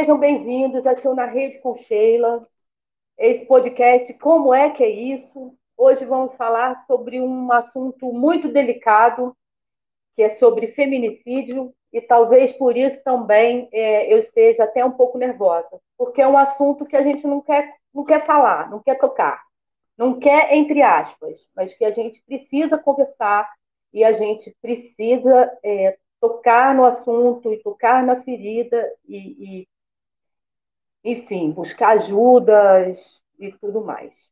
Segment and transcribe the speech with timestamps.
[0.00, 2.48] sejam bem-vindos aqui na Rede com Sheila.
[3.18, 5.54] Esse podcast Como é que é isso?
[5.76, 9.36] Hoje vamos falar sobre um assunto muito delicado,
[10.16, 15.18] que é sobre feminicídio, e talvez por isso também é, eu esteja até um pouco
[15.18, 18.98] nervosa, porque é um assunto que a gente não quer, não quer falar, não quer
[18.98, 19.42] tocar,
[19.98, 23.52] não quer, entre aspas, mas que a gente precisa conversar
[23.92, 29.18] e a gente precisa é, tocar no assunto e tocar na ferida e,
[29.60, 29.68] e,
[31.04, 34.30] enfim, buscar ajudas e tudo mais.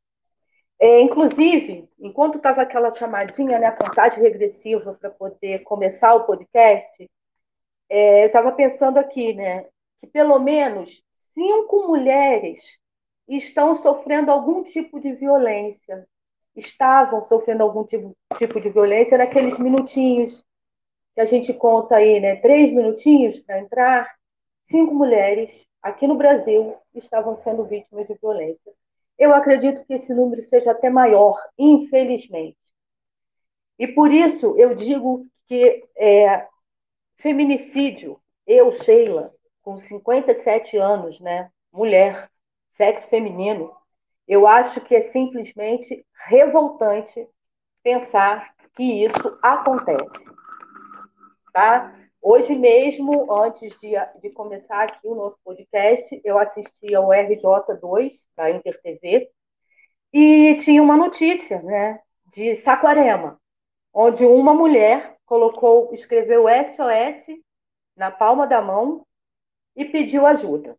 [0.80, 7.10] É, inclusive, enquanto estava aquela chamadinha, né, a contagem regressiva para poder começar o podcast,
[7.88, 9.66] é, eu estava pensando aqui, né,
[10.00, 12.78] que pelo menos cinco mulheres
[13.26, 16.06] estão sofrendo algum tipo de violência,
[16.54, 20.44] estavam sofrendo algum tipo, tipo de violência naqueles minutinhos
[21.14, 24.17] que a gente conta aí, né, três minutinhos para entrar,
[24.70, 28.72] cinco mulheres aqui no Brasil estavam sendo vítimas de violência.
[29.18, 32.56] Eu acredito que esse número seja até maior, infelizmente.
[33.78, 36.46] E por isso eu digo que é,
[37.16, 42.30] feminicídio, eu, Sheila, com 57 anos, né, mulher,
[42.70, 43.74] sexo feminino,
[44.26, 47.26] eu acho que é simplesmente revoltante
[47.82, 50.28] pensar que isso acontece
[51.58, 51.92] tá?
[52.20, 58.50] Hoje mesmo, antes de, de começar aqui o nosso podcast, eu assisti ao RJ2 da
[58.50, 59.30] Inter TV
[60.12, 62.00] e tinha uma notícia, né,
[62.32, 63.40] de Saquarema,
[63.94, 67.38] onde uma mulher colocou, escreveu SOS
[67.96, 69.06] na palma da mão
[69.76, 70.76] e pediu ajuda.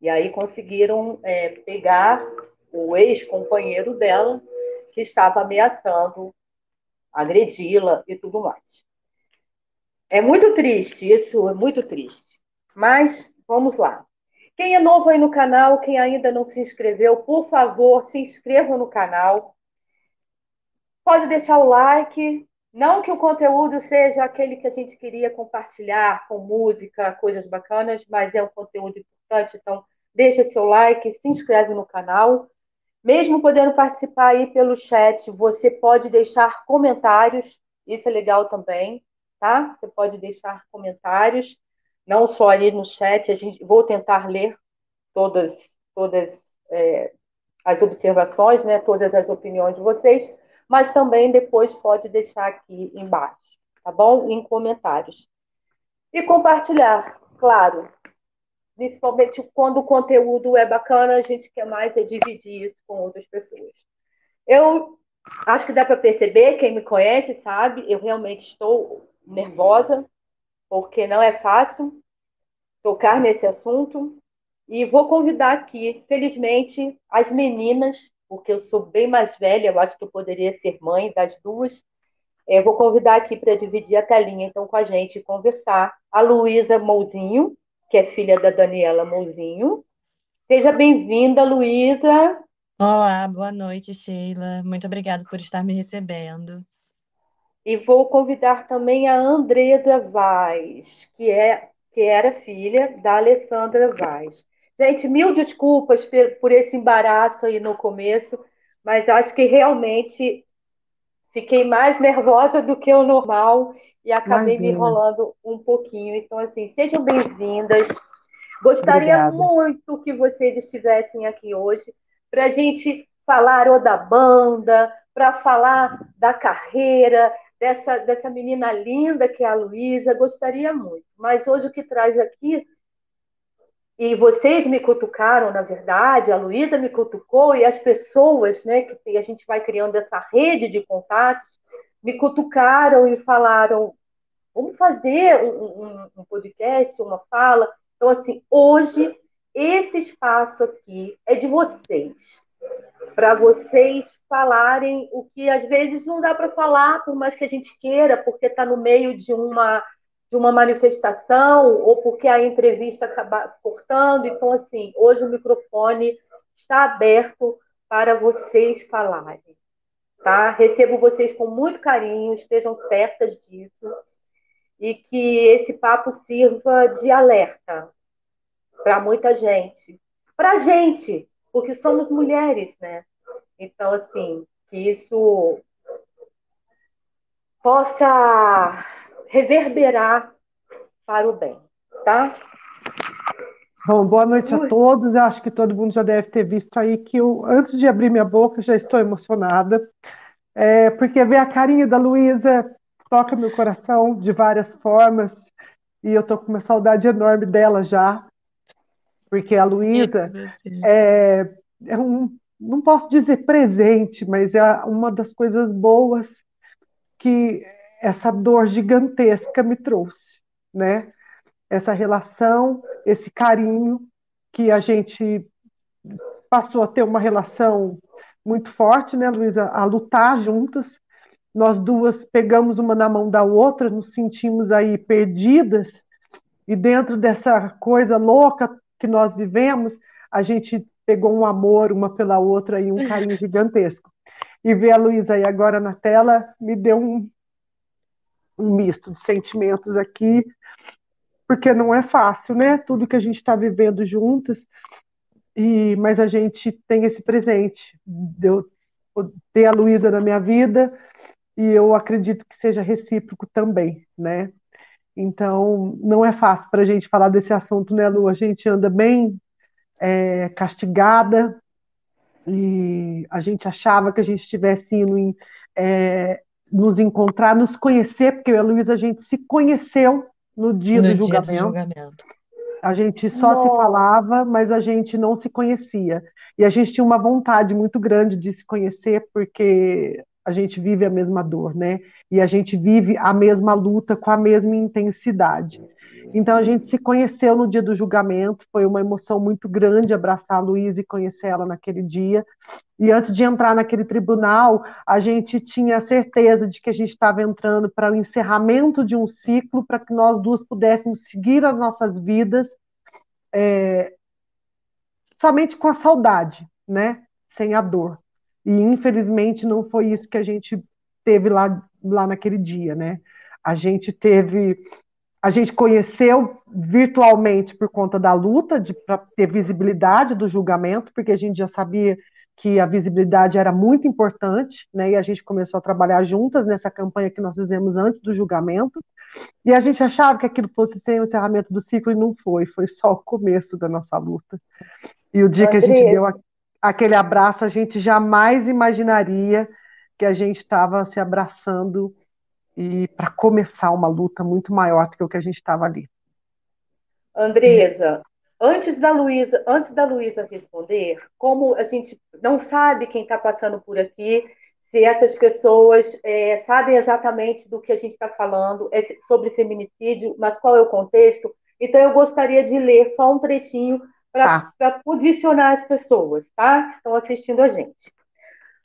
[0.00, 2.24] E aí conseguiram é, pegar
[2.72, 4.42] o ex-companheiro dela,
[4.92, 6.34] que estava ameaçando
[7.12, 8.87] agredi-la e tudo mais.
[10.10, 12.40] É muito triste, isso é muito triste.
[12.74, 14.06] Mas vamos lá.
[14.56, 18.76] Quem é novo aí no canal, quem ainda não se inscreveu, por favor, se inscreva
[18.76, 19.54] no canal.
[21.04, 22.48] Pode deixar o like.
[22.72, 28.04] Não que o conteúdo seja aquele que a gente queria compartilhar com música, coisas bacanas,
[28.08, 29.84] mas é um conteúdo importante, então
[30.14, 32.48] deixa seu like, se inscreve no canal.
[33.02, 39.02] Mesmo podendo participar aí pelo chat, você pode deixar comentários, isso é legal também
[39.38, 39.76] tá?
[39.80, 41.56] Você pode deixar comentários,
[42.06, 44.56] não só ali no chat, a gente vou tentar ler
[45.12, 47.12] todas, todas é,
[47.64, 48.78] as observações, né?
[48.78, 50.32] Todas as opiniões de vocês,
[50.68, 53.36] mas também depois pode deixar aqui embaixo,
[53.84, 54.30] tá bom?
[54.30, 55.28] Em comentários.
[56.12, 57.92] E compartilhar, claro.
[58.76, 63.26] Principalmente quando o conteúdo é bacana, a gente quer mais é dividir isso com outras
[63.26, 63.84] pessoas.
[64.46, 64.98] Eu
[65.46, 70.04] acho que dá para perceber, quem me conhece sabe, eu realmente estou nervosa,
[70.68, 72.00] porque não é fácil
[72.82, 74.16] tocar nesse assunto.
[74.68, 79.96] E vou convidar aqui, felizmente, as meninas, porque eu sou bem mais velha, eu acho
[79.96, 81.84] que eu poderia ser mãe das duas.
[82.46, 86.20] É, vou convidar aqui para dividir a telinha então com a gente e conversar a
[86.20, 87.56] Luísa Mouzinho,
[87.90, 89.84] que é filha da Daniela Mouzinho.
[90.46, 92.38] Seja bem-vinda, Luísa.
[92.80, 94.62] Olá, boa noite, Sheila.
[94.64, 96.64] Muito obrigada por estar me recebendo.
[97.64, 104.46] E vou convidar também a Andresa Vaz, que, é, que era filha da Alessandra Vaz.
[104.78, 106.08] Gente, mil desculpas
[106.40, 108.38] por esse embaraço aí no começo,
[108.84, 110.44] mas acho que realmente
[111.32, 114.60] fiquei mais nervosa do que o normal e acabei Imagina.
[114.60, 116.14] me enrolando um pouquinho.
[116.14, 117.88] Então, assim, sejam bem-vindas.
[118.62, 119.36] Gostaria Obrigada.
[119.36, 121.92] muito que vocês estivessem aqui hoje
[122.30, 129.28] para a gente falar ou da banda, para falar da carreira, dessa, dessa menina linda
[129.28, 131.04] que é a Luísa, gostaria muito.
[131.16, 132.66] Mas hoje o que traz aqui,
[133.98, 139.18] e vocês me cutucaram, na verdade, a Luísa me cutucou, e as pessoas, né, que
[139.18, 141.58] a gente vai criando essa rede de contatos,
[142.02, 143.94] me cutucaram e falaram:
[144.54, 147.68] vamos fazer um, um, um podcast, uma fala.
[147.96, 149.16] Então, assim, hoje,
[149.52, 152.40] esse espaço aqui é de vocês
[153.18, 157.48] para vocês falarem o que às vezes não dá para falar, por mais que a
[157.48, 159.82] gente queira, porque está no meio de uma
[160.30, 164.26] de uma manifestação ou porque a entrevista acaba cortando.
[164.26, 166.16] Então, assim, hoje o microfone
[166.56, 169.56] está aberto para vocês falarem.
[170.22, 170.50] Tá?
[170.52, 173.92] Recebo vocês com muito carinho, estejam certas disso,
[174.78, 177.90] e que esse papo sirva de alerta
[178.84, 180.00] para muita gente.
[180.36, 181.28] Para a gente,
[181.58, 183.02] porque somos mulheres, né?
[183.58, 185.58] Então, assim, que isso
[187.60, 188.86] possa
[189.26, 190.32] reverberar
[191.04, 191.58] para o bem,
[192.04, 192.36] tá?
[193.88, 195.16] Bom, boa noite a todos.
[195.16, 198.24] Acho que todo mundo já deve ter visto aí que eu, antes de abrir minha
[198.24, 199.90] boca, já estou emocionada,
[200.54, 202.70] é, porque ver a carinha da Luísa
[203.10, 205.52] toca meu coração de várias formas
[206.04, 208.27] e eu estou com uma saudade enorme dela já,
[209.30, 210.32] porque a Luísa
[210.84, 211.48] é,
[211.86, 216.44] é um, não posso dizer presente, mas é uma das coisas boas
[217.18, 217.64] que
[218.00, 220.40] essa dor gigantesca me trouxe,
[220.72, 221.12] né?
[221.70, 224.00] essa relação, esse carinho
[224.52, 225.46] que a gente
[226.48, 227.98] passou a ter uma relação
[228.44, 230.98] muito forte, né, Luísa, a lutar juntas.
[231.54, 236.04] Nós duas pegamos uma na mão da outra, nos sentimos aí perdidas,
[236.66, 239.98] e dentro dessa coisa louca que nós vivemos,
[240.30, 244.12] a gente pegou um amor uma pela outra e um carinho gigantesco.
[244.62, 247.30] E ver a Luísa aí agora na tela me deu um,
[248.58, 250.44] um misto de sentimentos aqui,
[251.46, 252.76] porque não é fácil, né?
[252.76, 254.66] Tudo que a gente está vivendo juntas,
[255.56, 258.70] e mas a gente tem esse presente de eu
[259.52, 260.96] ter a Luísa na minha vida
[261.56, 264.52] e eu acredito que seja recíproco também, né?
[265.20, 268.28] Então, não é fácil para a gente falar desse assunto, né, Lu?
[268.28, 269.36] A gente anda bem
[269.98, 271.60] é, castigada
[272.46, 275.36] e a gente achava que a gente estivesse indo em,
[275.76, 280.24] é, nos encontrar, nos conhecer, porque a Luísa a gente se conheceu
[280.56, 281.50] no dia, no do, dia julgamento.
[281.50, 282.24] do julgamento.
[282.80, 283.62] A gente só Nossa.
[283.62, 286.22] se falava, mas a gente não se conhecia.
[286.56, 291.04] E a gente tinha uma vontade muito grande de se conhecer, porque a gente vive
[291.04, 292.00] a mesma dor, né?
[292.30, 295.78] E a gente vive a mesma luta com a mesma intensidade.
[296.32, 300.56] Então a gente se conheceu no dia do julgamento, foi uma emoção muito grande abraçar
[300.56, 302.46] a Luísa e conhecer ela naquele dia.
[302.98, 307.42] E antes de entrar naquele tribunal, a gente tinha certeza de que a gente estava
[307.42, 312.18] entrando para o encerramento de um ciclo, para que nós duas pudéssemos seguir as nossas
[312.18, 312.74] vidas
[313.54, 314.14] é,
[315.38, 317.22] somente com a saudade, né?
[317.48, 318.18] Sem a dor.
[318.68, 320.78] E infelizmente não foi isso que a gente
[321.24, 323.18] teve lá, lá naquele dia, né?
[323.64, 324.76] A gente teve
[325.40, 331.36] a gente conheceu virtualmente por conta da luta para ter visibilidade do julgamento, porque a
[331.36, 332.18] gente já sabia
[332.56, 335.12] que a visibilidade era muito importante, né?
[335.12, 339.00] E a gente começou a trabalhar juntas nessa campanha que nós fizemos antes do julgamento.
[339.64, 342.66] E a gente achava que aquilo fosse ser o encerramento do ciclo e não foi,
[342.66, 344.60] foi só o começo da nossa luta.
[345.32, 346.26] E o dia que a gente deu
[346.80, 349.68] aquele abraço, a gente jamais imaginaria
[350.18, 352.14] que a gente estava se abraçando
[352.76, 356.08] e para começar uma luta muito maior do que o que a gente estava ali.
[357.34, 358.22] Andresa,
[358.60, 363.80] antes da Luísa, antes da Luísa responder, como a gente não sabe quem está passando
[363.80, 364.44] por aqui,
[364.80, 370.34] se essas pessoas é, sabem exatamente do que a gente está falando é sobre feminicídio,
[370.38, 371.54] mas qual é o contexto?
[371.78, 374.00] Então eu gostaria de ler só um trechinho
[374.44, 375.00] para tá.
[375.04, 376.84] posicionar as pessoas, tá?
[376.84, 378.12] Que estão assistindo a gente.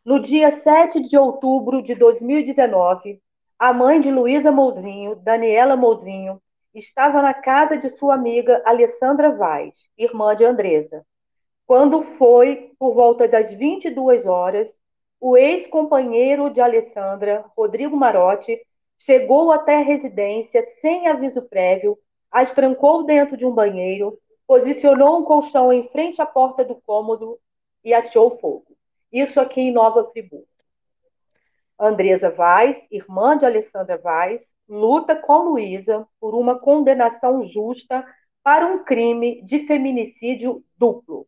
[0.03, 3.21] No dia 7 de outubro de 2019,
[3.57, 6.41] a mãe de Luísa Mouzinho, Daniela Mouzinho,
[6.73, 11.05] estava na casa de sua amiga Alessandra Vaz, irmã de Andresa,
[11.65, 14.77] quando foi, por volta das 22 horas,
[15.19, 18.59] o ex-companheiro de Alessandra, Rodrigo Marotti,
[18.97, 21.97] chegou até a residência sem aviso prévio,
[22.29, 27.39] as trancou dentro de um banheiro, posicionou um colchão em frente à porta do cômodo
[27.83, 28.75] e ateou fogo.
[29.11, 30.47] Isso aqui em Nova Friburgo.
[31.79, 38.05] Andresa Vaz, irmã de Alessandra Vaz, luta com Luísa por uma condenação justa
[38.43, 41.27] para um crime de feminicídio duplo.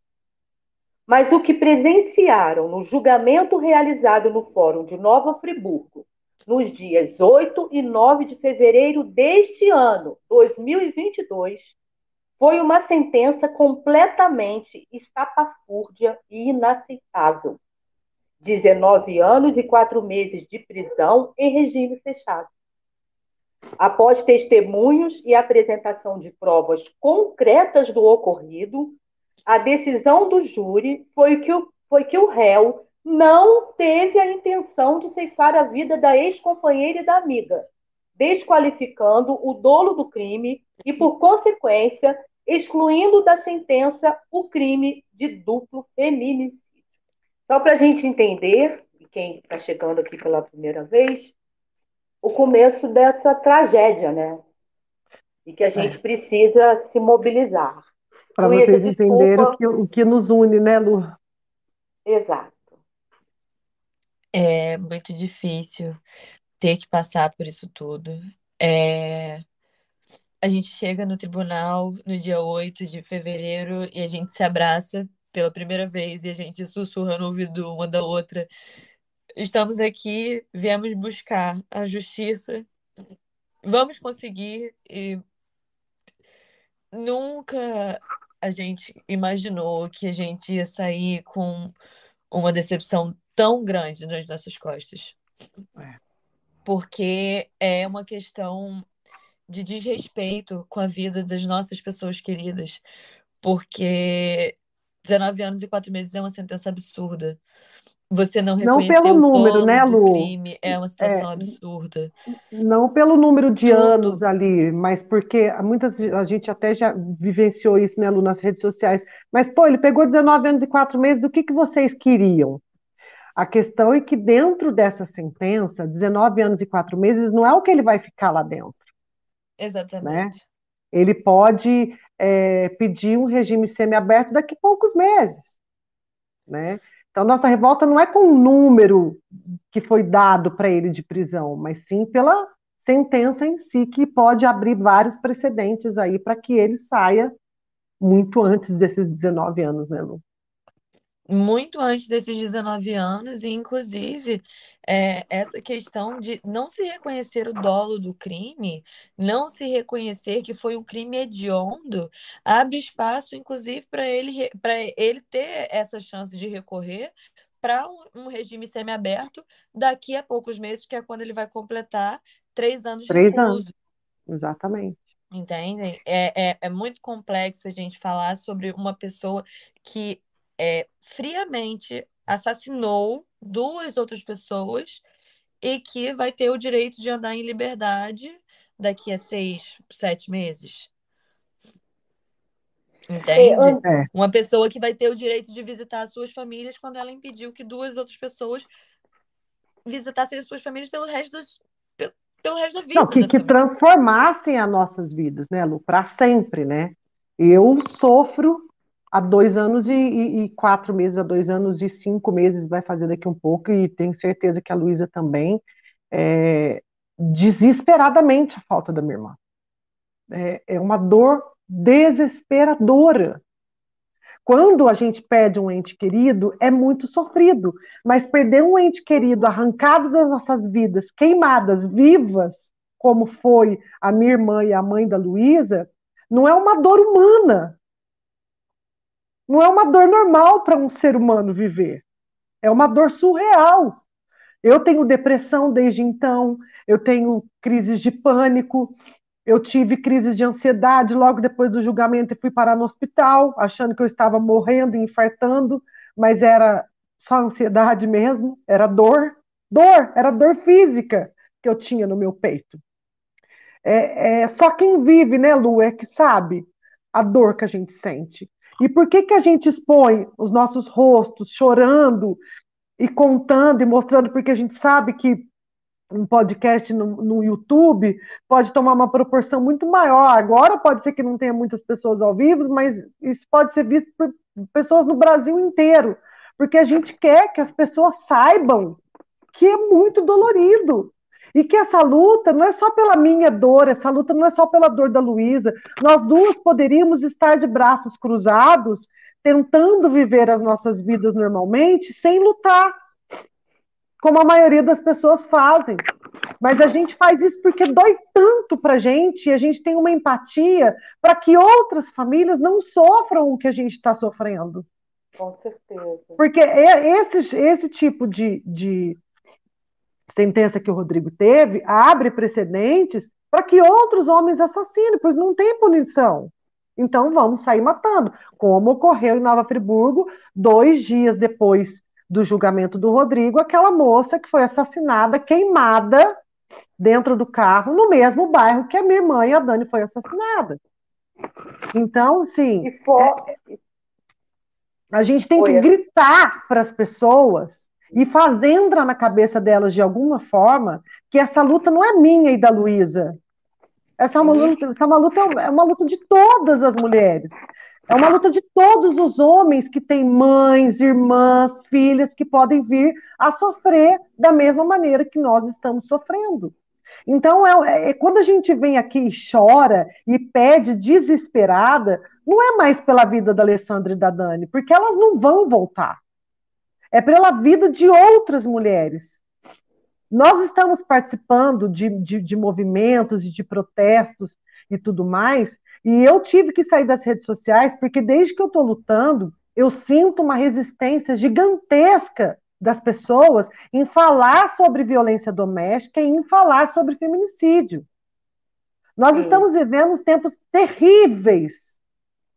[1.06, 6.06] Mas o que presenciaram no julgamento realizado no Fórum de Nova Friburgo,
[6.48, 11.76] nos dias 8 e 9 de fevereiro deste ano, 2022,
[12.38, 17.60] foi uma sentença completamente estapafúrdia e inaceitável
[18.40, 22.48] 19 anos e quatro meses de prisão em regime fechado.
[23.80, 28.94] Após testemunhos e apresentação de provas concretas do ocorrido,
[29.46, 35.00] a decisão do júri foi que o, foi que o réu não teve a intenção
[35.00, 37.66] de ceifar a vida da ex-companheira e da amiga,
[38.16, 42.18] desqualificando o dolo do crime e, por consequência,
[42.48, 46.64] excluindo da sentença o crime de duplo feminicídio.
[47.48, 51.34] Só para a gente entender, quem está chegando aqui pela primeira vez,
[52.22, 54.40] o começo dessa tragédia, né?
[55.46, 56.00] E que a gente é.
[56.00, 57.84] precisa se mobilizar.
[58.36, 61.04] Para vocês entenderem o que, o que nos une, né, Lu?
[62.06, 62.52] Exato.
[64.34, 65.96] É muito difícil
[66.60, 68.20] ter que passar por isso tudo.
[68.60, 69.44] É...
[70.42, 75.08] a gente chega no tribunal no dia 8 de fevereiro e a gente se abraça
[75.32, 78.48] pela primeira vez e a gente sussurra no ouvido uma da outra.
[79.36, 82.66] Estamos aqui, viemos buscar a justiça,
[83.64, 85.20] vamos conseguir e
[86.92, 88.00] nunca
[88.42, 91.74] a gente imaginou que a gente ia sair com
[92.32, 95.16] uma decepção tão grande nas nossas costas.
[95.78, 96.05] É.
[96.66, 98.84] Porque é uma questão
[99.48, 102.82] de desrespeito com a vida das nossas pessoas queridas.
[103.40, 104.58] Porque
[105.06, 107.40] 19 anos e 4 meses é uma sentença absurda.
[108.10, 110.06] Você não reconhecer não pelo número, né, Lu?
[110.06, 112.12] crime é uma situação é, absurda.
[112.52, 113.80] Não pelo número de Tudo.
[113.80, 118.62] anos ali, mas porque muitas a gente até já vivenciou isso, né, Lu, nas redes
[118.62, 119.04] sociais.
[119.32, 122.62] Mas pô, ele pegou 19 anos e 4 meses, o que que vocês queriam?
[123.36, 127.62] A questão é que dentro dessa sentença, 19 anos e 4 meses não é o
[127.62, 128.74] que ele vai ficar lá dentro.
[129.58, 130.38] Exatamente.
[130.38, 130.46] Né?
[130.92, 135.58] Ele pode é, pedir um regime semiaberto daqui a poucos meses,
[136.48, 136.80] né?
[137.12, 139.18] Então, nossa revolta não é com o número
[139.72, 142.48] que foi dado para ele de prisão, mas sim pela
[142.86, 147.34] sentença em si, que pode abrir vários precedentes aí para que ele saia
[148.00, 150.22] muito antes desses 19 anos, né, Lu?
[151.28, 154.42] Muito antes desses 19 anos, e inclusive
[154.88, 158.84] é, essa questão de não se reconhecer o dolo do crime,
[159.18, 162.10] não se reconhecer que foi um crime hediondo,
[162.44, 167.12] abre espaço, inclusive, para ele, para ele ter essa chance de recorrer
[167.60, 172.22] para um, um, regime semiaberto daqui a poucos meses, que é quando ele vai completar
[172.54, 173.62] três anos três de recluso.
[173.62, 173.74] Anos.
[174.28, 174.98] Exatamente.
[175.32, 176.00] Entendem?
[176.06, 179.44] É, é, é muito complexo a gente falar sobre uma pessoa
[179.84, 180.22] que
[180.58, 185.02] é, friamente assassinou duas outras pessoas
[185.62, 188.32] e que vai ter o direito de andar em liberdade
[188.78, 190.90] daqui a seis, sete meses.
[193.10, 193.80] Entende?
[193.88, 194.06] É, é.
[194.14, 197.54] Uma pessoa que vai ter o direito de visitar as suas famílias quando ela impediu
[197.54, 198.66] que duas outras pessoas
[199.86, 201.60] visitassem as suas famílias pelo resto, das,
[201.96, 203.00] pelo, pelo resto da vida.
[203.00, 205.80] Não, que, que transformassem as nossas vidas, né, Lu?
[205.80, 206.96] Para sempre, né?
[207.38, 208.65] Eu sofro
[209.16, 212.82] há dois anos e, e, e, quatro meses, há dois anos e cinco meses vai
[212.82, 215.62] fazer daqui um pouco, e tenho certeza que a Luísa também,
[216.12, 216.84] é,
[217.18, 219.38] desesperadamente a falta da minha irmã.
[220.30, 223.42] É, é uma dor desesperadora.
[224.44, 229.48] Quando a gente perde um ente querido, é muito sofrido, mas perder um ente querido
[229.48, 235.16] arrancado das nossas vidas, queimadas, vivas, como foi a minha irmã e a mãe da
[235.16, 235.90] Luísa,
[236.30, 237.80] não é uma dor humana,
[239.48, 242.04] não é uma dor normal para um ser humano viver.
[242.62, 244.02] É uma dor surreal.
[244.64, 248.96] Eu tenho depressão desde então, eu tenho crises de pânico,
[249.46, 253.96] eu tive crises de ansiedade logo depois do julgamento e fui parar no hospital, achando
[253.96, 255.84] que eu estava morrendo e infartando,
[256.18, 256.84] mas era
[257.18, 259.36] só ansiedade mesmo, era dor,
[259.70, 262.80] dor, era dor física que eu tinha no meu peito.
[263.84, 266.66] É, é só quem vive, né, Lu, é que sabe
[267.14, 268.50] a dor que a gente sente.
[268.82, 272.38] E por que, que a gente expõe os nossos rostos chorando
[273.00, 274.30] e contando e mostrando?
[274.32, 275.48] Porque a gente sabe que
[276.12, 278.16] um podcast no, no, YouTube
[278.48, 280.30] pode tomar uma proporção muito maior.
[280.30, 284.12] Agora pode ser que não tenha muitas pessoas ao vivo, mas isso pode ser visto
[284.18, 284.34] por
[284.74, 286.18] pessoas no Brasil inteiro,
[286.58, 288.98] porque a gente quer que as pessoas saibam
[289.52, 291.14] que é muito dolorido,
[291.56, 294.68] e que essa luta não é só pela minha dor, essa luta não é só
[294.68, 295.74] pela dor da Luísa.
[296.04, 299.08] Nós duas poderíamos estar de braços cruzados,
[299.42, 302.94] tentando viver as nossas vidas normalmente, sem lutar,
[304.22, 305.96] como a maioria das pessoas fazem.
[306.60, 309.96] Mas a gente faz isso porque dói tanto para a gente e a gente tem
[309.96, 314.86] uma empatia para que outras famílias não sofram o que a gente está sofrendo.
[315.38, 316.20] Com certeza.
[316.36, 319.18] Porque esse, esse tipo de, de
[320.36, 325.80] sentença que o Rodrigo teve abre precedentes para que outros homens assassinem, pois não tem
[325.80, 326.50] punição.
[326.98, 333.12] Então vamos sair matando, como ocorreu em Nova Friburgo, dois dias depois do julgamento do
[333.12, 336.36] Rodrigo, aquela moça que foi assassinada, queimada
[336.98, 340.80] dentro do carro, no mesmo bairro que a minha irmã e a Dani foi assassinada.
[341.94, 343.22] Então, assim, for...
[343.48, 343.78] é...
[345.12, 350.02] a gente tem que gritar para as pessoas e fazendo entrar na cabeça delas de
[350.02, 353.38] alguma forma que essa luta não é minha e da Luísa.
[354.18, 357.52] Essa, é uma luta, essa é uma luta é uma luta de todas as mulheres.
[358.08, 363.14] É uma luta de todos os homens que têm mães, irmãs, filhas que podem vir
[363.38, 366.72] a sofrer da mesma maneira que nós estamos sofrendo.
[367.28, 372.78] Então, é, é, quando a gente vem aqui e chora e pede desesperada, não é
[372.78, 376.20] mais pela vida da Alessandra e da Dani, porque elas não vão voltar.
[377.16, 379.42] É pela vida de outras mulheres.
[380.30, 384.58] Nós estamos participando de, de, de movimentos e de protestos
[384.92, 388.68] e tudo mais, e eu tive que sair das redes sociais, porque desde que eu
[388.68, 396.28] estou lutando, eu sinto uma resistência gigantesca das pessoas em falar sobre violência doméstica e
[396.28, 398.06] em falar sobre feminicídio.
[399.16, 399.44] Nós Sim.
[399.44, 401.98] estamos vivendo tempos terríveis,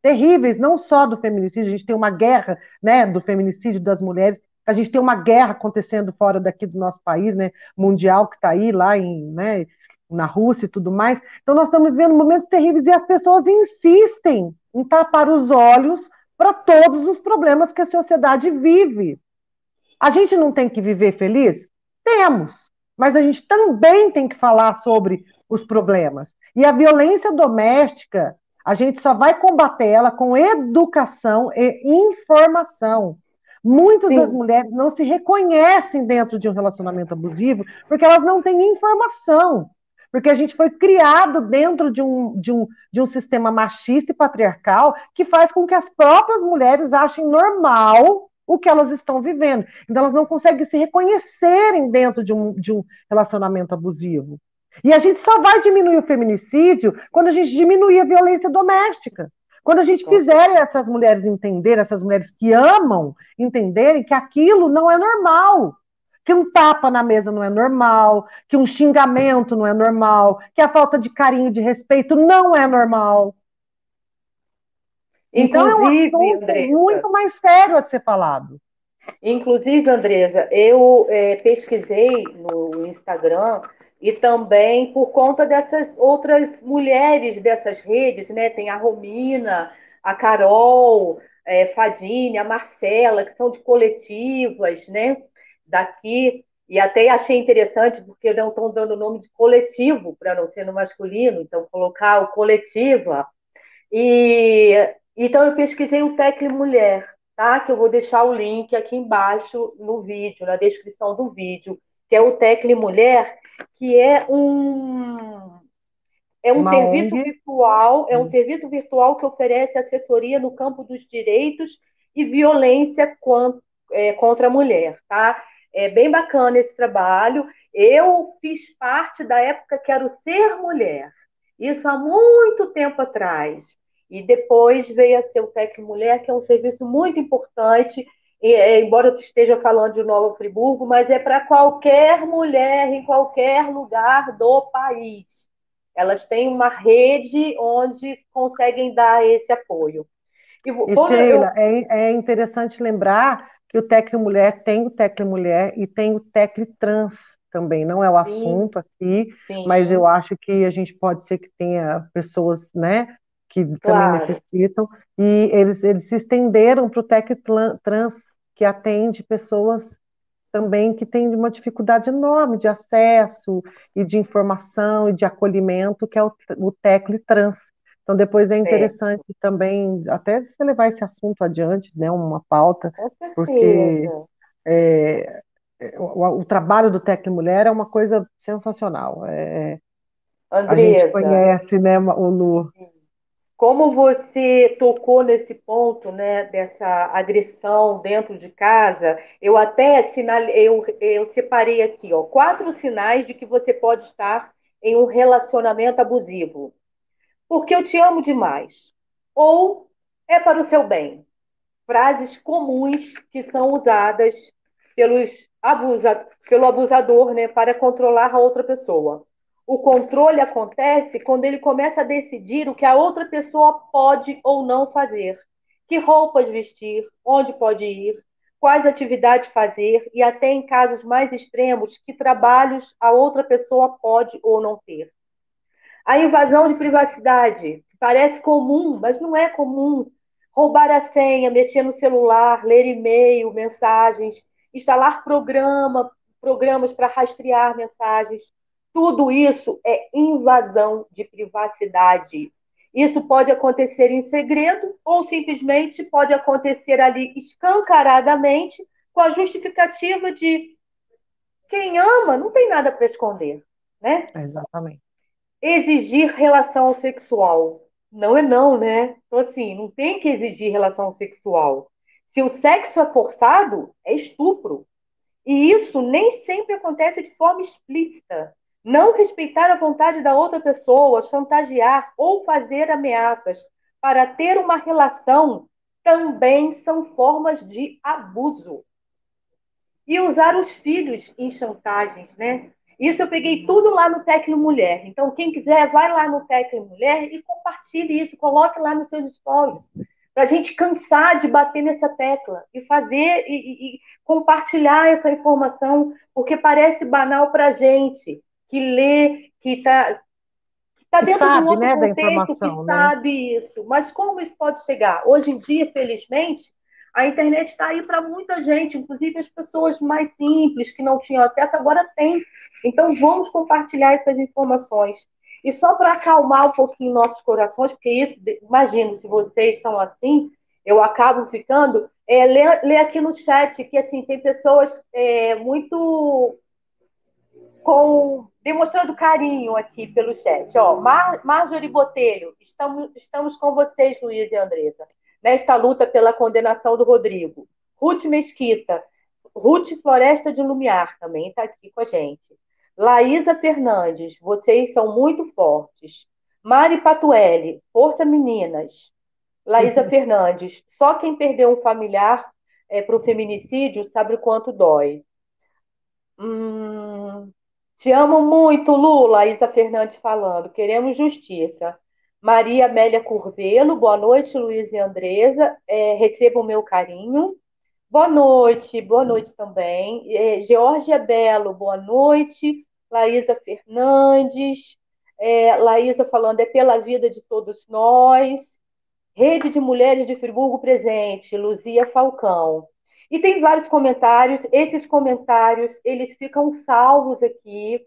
[0.02, 4.40] terríveis, não só do feminicídio, a gente tem uma guerra né, do feminicídio das mulheres,
[4.68, 8.50] a gente tem uma guerra acontecendo fora daqui do nosso país, né, mundial, que está
[8.50, 9.66] aí, lá em, né,
[10.10, 11.18] na Rússia e tudo mais.
[11.42, 16.52] Então, nós estamos vivendo momentos terríveis e as pessoas insistem em tapar os olhos para
[16.52, 19.18] todos os problemas que a sociedade vive.
[19.98, 21.66] A gente não tem que viver feliz?
[22.04, 26.34] Temos, mas a gente também tem que falar sobre os problemas.
[26.54, 33.16] E a violência doméstica, a gente só vai combater ela com educação e informação.
[33.64, 34.16] Muitas Sim.
[34.16, 39.70] das mulheres não se reconhecem dentro de um relacionamento abusivo porque elas não têm informação.
[40.10, 44.14] Porque a gente foi criado dentro de um, de, um, de um sistema machista e
[44.14, 49.66] patriarcal que faz com que as próprias mulheres achem normal o que elas estão vivendo.
[49.84, 54.40] Então, elas não conseguem se reconhecerem dentro de um, de um relacionamento abusivo.
[54.82, 59.30] E a gente só vai diminuir o feminicídio quando a gente diminuir a violência doméstica.
[59.68, 64.90] Quando a gente fizer essas mulheres entenderem, essas mulheres que amam, entenderem que aquilo não
[64.90, 65.76] é normal.
[66.24, 70.62] Que um tapa na mesa não é normal, que um xingamento não é normal, que
[70.62, 73.34] a falta de carinho e de respeito não é normal.
[75.30, 78.58] Então Inclusive, é um Andressa, muito mais sério a ser falado.
[79.22, 83.60] Inclusive, Andresa, eu é, pesquisei no Instagram
[84.00, 88.48] e também por conta dessas outras mulheres dessas redes, né?
[88.50, 95.16] Tem a Romina, a Carol, é, Fadine, a Marcela, que são de coletivas, né?
[95.66, 96.44] Daqui.
[96.68, 100.66] E até achei interessante, porque não estão dando o nome de coletivo, para não ser
[100.66, 103.26] no masculino, então colocar o coletiva.
[103.90, 104.74] E
[105.16, 107.58] então eu pesquisei o Tecle Mulher, tá?
[107.60, 112.16] Que eu vou deixar o link aqui embaixo no vídeo, na descrição do vídeo, que
[112.16, 113.38] é o Tecle Mulher,
[113.74, 115.58] que é um
[116.42, 117.24] é um Uma serviço ONG.
[117.24, 121.78] virtual, é um serviço virtual que oferece assessoria no campo dos direitos
[122.14, 123.16] e violência
[123.92, 125.42] é, contra a mulher, tá?
[125.74, 127.46] É bem bacana esse trabalho.
[127.74, 131.12] Eu fiz parte da época Quero Ser Mulher,
[131.58, 133.76] isso há muito tempo atrás.
[134.08, 138.06] E depois veio a ser o Tec Mulher, que é um serviço muito importante
[138.42, 144.36] embora eu esteja falando de Nova Friburgo, mas é para qualquer mulher em qualquer lugar
[144.36, 145.48] do país.
[145.96, 150.06] Elas têm uma rede onde conseguem dar esse apoio.
[150.64, 151.62] E, e Sheila, eu...
[151.62, 156.20] é, é, interessante lembrar que o Tecle Mulher tem o Tecle Mulher e tem o
[156.20, 157.84] Tecle Trans também.
[157.84, 159.64] Não é o assunto sim, aqui, sim.
[159.66, 163.08] mas eu acho que a gente pode ser que tenha pessoas, né,
[163.66, 164.18] que claro.
[164.18, 167.34] também necessitam, e eles, eles se estenderam para o Tech
[167.82, 168.14] Trans,
[168.54, 169.98] que atende pessoas
[170.50, 173.62] também que têm uma dificuldade enorme de acesso
[173.94, 177.72] e de informação e de acolhimento, que é o, o Tecle Trans.
[178.02, 179.34] Então, depois é interessante é.
[179.40, 182.90] também, até se levar esse assunto adiante, né, uma pauta,
[183.34, 184.08] porque
[184.66, 185.42] é,
[185.98, 189.26] o, o, trabalho do Tecle Mulher é uma coisa sensacional.
[189.26, 189.78] É,
[190.50, 192.70] a gente conhece né, o Lu.
[192.76, 192.97] Sim
[193.58, 200.82] como você tocou nesse ponto, né, dessa agressão dentro de casa, eu até sinale, eu,
[201.00, 206.74] eu separei aqui, ó, quatro sinais de que você pode estar em um relacionamento abusivo.
[207.48, 208.94] Porque eu te amo demais.
[209.34, 209.90] Ou
[210.28, 211.26] é para o seu bem.
[211.86, 214.34] Frases comuns que são usadas
[214.96, 219.27] pelos abusa, pelo abusador, né, para controlar a outra pessoa.
[219.68, 224.64] O controle acontece quando ele começa a decidir o que a outra pessoa pode ou
[224.64, 225.38] não fazer,
[225.86, 228.16] que roupas vestir, onde pode ir,
[228.58, 234.40] quais atividades fazer e até em casos mais extremos, que trabalhos a outra pessoa pode
[234.42, 235.12] ou não ter.
[236.02, 240.10] A invasão de privacidade parece comum, mas não é comum.
[240.50, 248.50] Roubar a senha, mexer no celular, ler e-mail, mensagens, instalar programa, programas para rastrear mensagens,
[248.98, 252.52] tudo isso é invasão de privacidade.
[252.92, 260.76] Isso pode acontecer em segredo ou simplesmente pode acontecer ali escancaradamente com a justificativa de
[261.68, 263.62] quem ama não tem nada para esconder.
[264.00, 264.26] né?
[264.34, 265.00] Exatamente.
[265.62, 267.80] Exigir relação sexual.
[268.10, 269.14] Não é não, né?
[269.28, 271.88] Então, assim, não tem que exigir relação sexual.
[272.26, 274.84] Se o sexo é forçado, é estupro.
[275.46, 278.52] E isso nem sempre acontece de forma explícita.
[278.88, 283.62] Não respeitar a vontade da outra pessoa, chantagear ou fazer ameaças
[284.00, 285.68] para ter uma relação
[286.02, 288.82] também são formas de abuso.
[290.06, 292.70] E usar os filhos em chantagens, né?
[292.98, 295.02] Isso eu peguei tudo lá no Tecno Mulher.
[295.04, 299.36] Então, quem quiser, vai lá no Tecno Mulher e compartilhe isso, coloque lá nos seus
[299.36, 299.90] stories.
[300.32, 305.30] Para a gente cansar de bater nessa tecla e fazer e, e, e compartilhar essa
[305.30, 310.20] informação, porque parece banal para a gente que lê, que está
[311.08, 312.84] Está dentro sabe, de um outro né, contexto que né?
[312.84, 313.84] sabe isso.
[313.86, 315.22] Mas como isso pode chegar?
[315.26, 316.70] Hoje em dia, felizmente,
[317.14, 321.42] a internet está aí para muita gente, inclusive as pessoas mais simples, que não tinham
[321.42, 322.44] acesso, agora têm.
[322.84, 325.26] Então, vamos compartilhar essas informações.
[325.64, 330.50] E só para acalmar um pouquinho nossos corações, porque isso, imagino, se vocês estão assim,
[330.84, 332.08] eu acabo ficando.
[332.26, 336.58] É, lê, lê aqui no chat que assim tem pessoas é, muito
[337.82, 340.76] com demonstrando carinho aqui pelo chat.
[340.76, 345.08] Ó, Mar, Marjorie Botelho, estamos, estamos com vocês, Luiz e Andresa,
[345.42, 347.66] nesta luta pela condenação do Rodrigo.
[347.96, 349.02] Ruth Mesquita,
[349.56, 352.58] Ruth Floresta de Lumiar também está aqui com a gente.
[352.94, 356.26] Laísa Fernandes, vocês são muito fortes.
[356.62, 359.10] Mari Patuelli, força meninas.
[359.64, 360.10] Laísa uhum.
[360.10, 362.44] Fernandes, só quem perdeu um familiar
[362.86, 365.24] é, para o feminicídio sabe o quanto dói.
[366.38, 367.50] Hum,
[367.98, 370.70] te amo muito, Lula, Isa Fernandes falando.
[370.70, 371.98] Queremos justiça.
[372.40, 375.76] Maria Amélia Curvelo, boa noite, Luiz e Andresa.
[375.86, 377.56] É, receba o meu carinho.
[378.08, 380.32] Boa noite, boa noite também.
[380.36, 382.86] É, Georgia Belo, boa noite.
[383.10, 384.96] Laísa Fernandes.
[385.40, 388.78] É, Laísa falando, é pela vida de todos nós.
[389.34, 392.86] Rede de Mulheres de Friburgo presente, Luzia Falcão.
[393.30, 394.66] E tem vários comentários.
[394.72, 398.00] Esses comentários eles ficam salvos aqui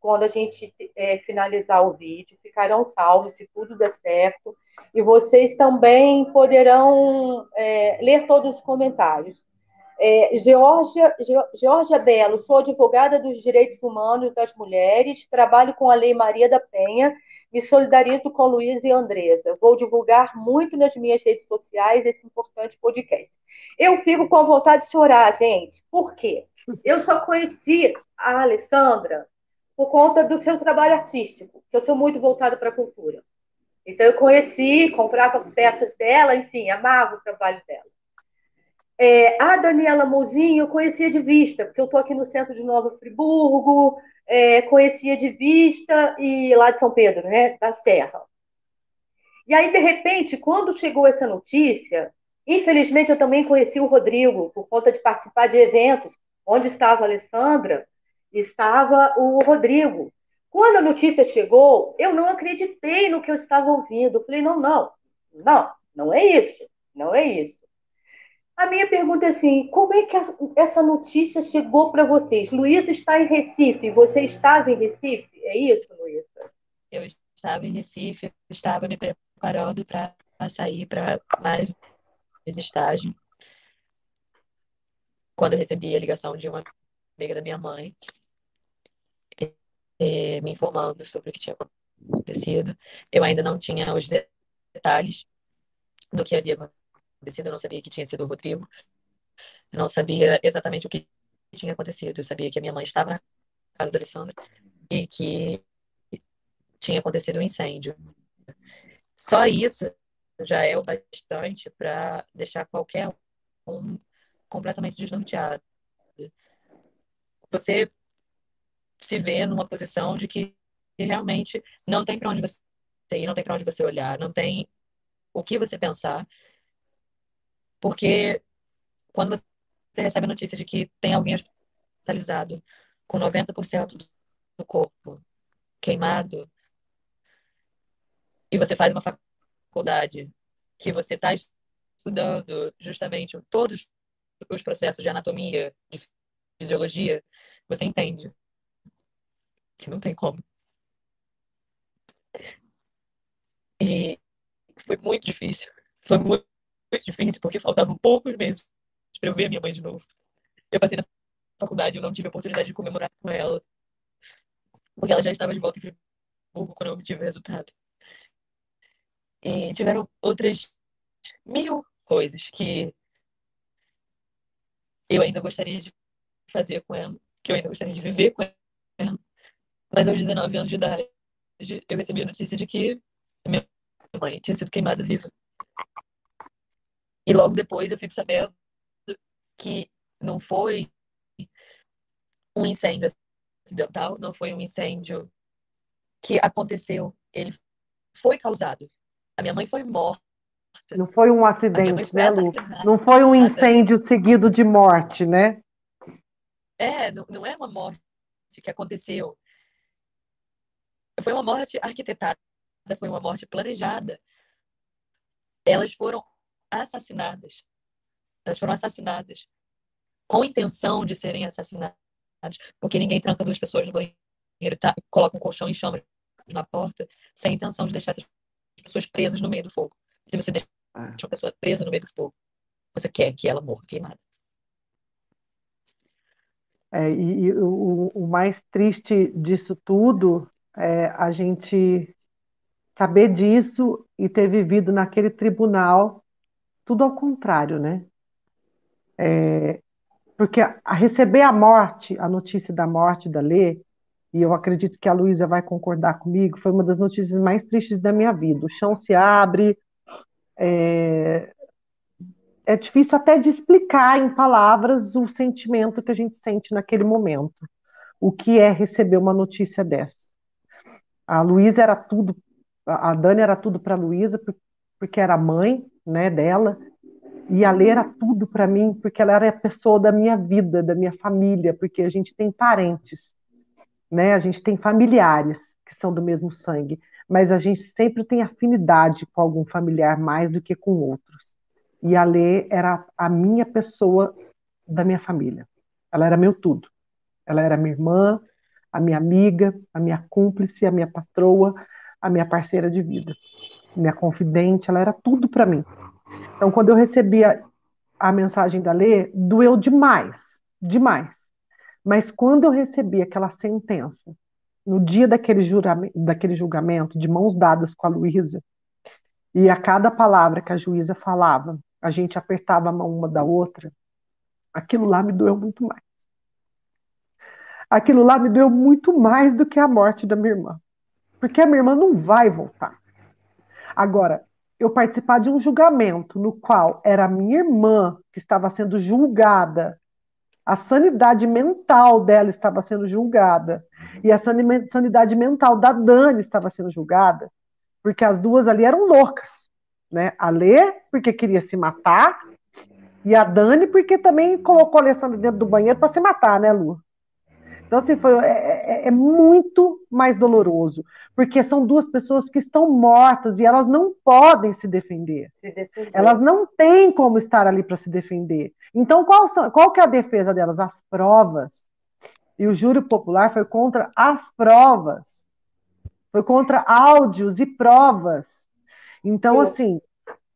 [0.00, 4.54] quando a gente é, finalizar o vídeo, ficarão salvos se tudo der certo.
[4.94, 9.42] E vocês também poderão é, ler todos os comentários.
[9.98, 11.14] É, Georgia,
[11.54, 16.60] Georgia Belo, sou advogada dos direitos humanos das mulheres, trabalho com a Lei Maria da
[16.60, 17.14] Penha,
[17.54, 19.56] me solidarizo com Luiz e Andresa.
[19.60, 23.32] Vou divulgar muito nas minhas redes sociais esse importante podcast.
[23.78, 25.80] Eu fico com vontade de chorar, gente.
[25.88, 26.48] Por quê?
[26.84, 29.28] Eu só conheci a Alessandra
[29.76, 33.22] por conta do seu trabalho artístico, que eu sou muito voltada para a cultura.
[33.86, 37.84] Então, eu conheci, comprava peças dela, enfim, amava o trabalho dela.
[38.98, 42.64] É, a Daniela Mozinho eu conhecia de vista, porque eu estou aqui no centro de
[42.64, 48.22] Nova Friburgo, é, conhecia de vista e lá de São Pedro, né, da Serra.
[49.46, 52.12] E aí, de repente, quando chegou essa notícia,
[52.46, 57.04] Infelizmente, eu também conheci o Rodrigo por conta de participar de eventos onde estava a
[57.06, 57.86] Alessandra,
[58.32, 60.12] estava o Rodrigo.
[60.50, 64.22] Quando a notícia chegou, eu não acreditei no que eu estava ouvindo.
[64.24, 64.92] Falei, não, não,
[65.32, 67.56] não, não é isso, não é isso.
[68.56, 70.16] A minha pergunta é assim: como é que
[70.56, 72.50] essa notícia chegou para vocês?
[72.50, 75.28] Luísa está em Recife, você estava em Recife?
[75.42, 76.52] É isso, Luísa?
[76.90, 80.14] Eu estava em Recife, estava me preparando para
[80.48, 81.68] sair para mais
[82.46, 83.14] de estágio,
[85.34, 86.62] quando eu recebi a ligação de uma
[87.18, 87.94] amiga da minha mãe,
[89.98, 91.56] é, me informando sobre o que tinha
[92.08, 92.76] acontecido.
[93.10, 94.08] Eu ainda não tinha os
[94.72, 95.26] detalhes
[96.12, 96.83] do que havia acontecido,
[97.38, 98.68] eu não sabia que tinha sido o Rodrigo,
[99.72, 101.08] eu não sabia exatamente o que
[101.54, 102.18] tinha acontecido.
[102.18, 103.20] Eu sabia que a minha mãe estava na
[103.74, 104.34] casa da Alessandra
[104.90, 105.64] e que
[106.78, 107.96] tinha acontecido um incêndio.
[109.16, 109.90] Só isso
[110.40, 113.08] já é o bastante para deixar qualquer
[113.66, 113.98] um
[114.48, 115.62] completamente desnorteado.
[117.50, 117.90] Você
[119.00, 120.56] se vê numa posição de que
[120.98, 122.58] realmente não tem para onde você
[123.12, 124.68] ir, não tem para onde você olhar, não tem
[125.32, 126.26] o que você pensar,
[127.84, 128.42] porque
[129.12, 129.36] quando
[129.92, 132.64] você recebe a notícia de que tem alguém hospitalizado
[133.06, 134.08] com 90%
[134.56, 135.22] do corpo
[135.82, 136.50] queimado
[138.50, 140.32] e você faz uma faculdade
[140.78, 143.86] que você está estudando justamente todos
[144.48, 146.08] os processos de anatomia, de
[146.58, 147.22] fisiologia,
[147.68, 148.34] você entende
[149.76, 150.42] que não tem como.
[153.78, 154.18] E
[154.74, 155.70] foi muito difícil.
[156.00, 156.53] Foi muito,
[156.94, 158.66] muito difícil, porque faltavam poucos meses
[159.20, 160.04] para eu ver a minha mãe de novo.
[160.70, 161.04] Eu passei na
[161.58, 163.62] faculdade, eu não tive a oportunidade de comemorar com ela.
[164.94, 167.72] porque ela já estava de volta em Friburgo quando eu obtive o resultado.
[169.42, 170.72] E tiveram outras
[171.44, 172.94] mil coisas que
[175.08, 175.92] eu ainda gostaria de
[176.50, 179.18] fazer com ela, que eu ainda gostaria de viver com ela.
[179.92, 181.08] Mas aos 19 anos de idade,
[181.88, 183.00] eu recebi a notícia de que
[183.46, 183.66] minha
[184.20, 185.30] mãe tinha sido queimada viva.
[187.26, 188.54] E logo depois eu fico sabendo
[189.58, 190.90] que não foi
[192.56, 193.10] um incêndio
[193.66, 195.30] acidental, não foi um incêndio
[196.22, 197.56] que aconteceu, ele
[198.16, 198.90] foi causado.
[199.36, 200.22] A minha mãe foi morta.
[200.96, 202.52] Não foi um acidente, né, Lu?
[202.84, 205.62] Não foi um incêndio seguido de morte, né?
[206.78, 208.00] É, não, não é uma morte
[208.62, 209.38] que aconteceu.
[211.22, 212.38] Foi uma morte arquitetada,
[212.98, 214.20] foi uma morte planejada.
[215.64, 216.22] Elas foram
[216.82, 217.64] assassinadas.
[218.44, 219.46] Elas foram assassinadas
[220.26, 221.96] com intenção de serem assassinadas,
[222.80, 224.16] porque ninguém tranca duas pessoas no banheiro,
[224.78, 226.02] tá, coloca um colchão e chama
[226.52, 228.26] na porta, sem intenção de deixar essas
[228.82, 229.96] pessoas presas no meio do fogo.
[230.26, 231.00] Se você deixa é.
[231.00, 232.34] uma pessoa presa no meio do fogo,
[232.94, 234.18] você quer que ela morra queimada.
[236.92, 242.16] É, e, e o, o, mais triste disso tudo é a gente
[242.96, 246.23] saber disso e ter vivido naquele tribunal
[246.84, 248.04] tudo ao contrário, né?
[249.16, 249.80] É,
[250.36, 253.80] porque a, a receber a morte, a notícia da morte da Lê,
[254.32, 258.00] e eu acredito que a Luísa vai concordar comigo, foi uma das notícias mais tristes
[258.00, 258.66] da minha vida.
[258.66, 259.78] O chão se abre,
[260.58, 261.52] é,
[262.66, 267.54] é difícil até de explicar em palavras o sentimento que a gente sente naquele momento.
[268.20, 270.16] O que é receber uma notícia dessa?
[271.26, 272.36] A Luísa era tudo,
[272.86, 274.40] a Dani era tudo para a Luísa,
[274.98, 276.78] porque era mãe né, dela,
[277.48, 280.82] e a Lê era tudo para mim, porque ela era a pessoa da minha vida,
[280.82, 283.34] da minha família, porque a gente tem parentes
[284.14, 284.32] né?
[284.32, 289.26] A gente tem familiares que são do mesmo sangue, mas a gente sempre tem afinidade
[289.26, 291.56] com algum familiar mais do que com outros.
[292.00, 294.34] E a Lê era a minha pessoa
[294.86, 295.66] da minha família.
[296.12, 296.88] Ela era meu tudo.
[297.44, 298.40] Ela era minha irmã,
[298.92, 301.74] a minha amiga, a minha cúmplice, a minha patroa,
[302.20, 303.34] a minha parceira de vida,
[304.00, 305.84] minha confidente, ela era tudo para mim.
[306.56, 307.62] Então, quando eu recebi a,
[308.18, 311.30] a mensagem da Lê, doeu demais, demais.
[312.04, 314.34] Mas quando eu recebi aquela sentença,
[314.86, 318.62] no dia daquele, juramento, daquele julgamento, de mãos dadas com a Luísa,
[319.54, 323.42] e a cada palavra que a juíza falava, a gente apertava a mão uma da
[323.42, 323.90] outra,
[324.72, 326.02] aquilo lá me doeu muito mais.
[327.88, 330.80] Aquilo lá me doeu muito mais do que a morte da minha irmã.
[331.38, 332.98] Porque a minha irmã não vai voltar.
[333.94, 334.42] Agora,
[334.78, 339.98] eu participar de um julgamento no qual era minha irmã que estava sendo julgada
[340.64, 343.84] a sanidade mental dela estava sendo julgada.
[344.22, 347.50] E a sanidade mental da Dani estava sendo julgada,
[348.02, 349.68] porque as duas ali eram loucas.
[350.10, 350.32] Né?
[350.38, 352.38] A Lê, porque queria se matar,
[353.24, 356.72] e a Dani, porque também colocou a Alessandra dentro do banheiro para se matar, né,
[356.72, 356.98] Lu?
[357.94, 361.04] Então, assim, foi, é, é, é, muito mais doloroso,
[361.36, 365.52] porque são duas pessoas que estão mortas e elas não podem se defender.
[365.60, 366.10] Se defender.
[366.12, 368.72] Elas não têm como estar ali para se defender.
[368.92, 370.80] Então, qual, qual que é a defesa delas?
[370.80, 371.70] As provas.
[372.58, 375.46] E o júri popular foi contra as provas.
[376.32, 378.66] Foi contra áudios e provas.
[379.22, 379.70] Então, Sim.
[379.70, 380.00] assim,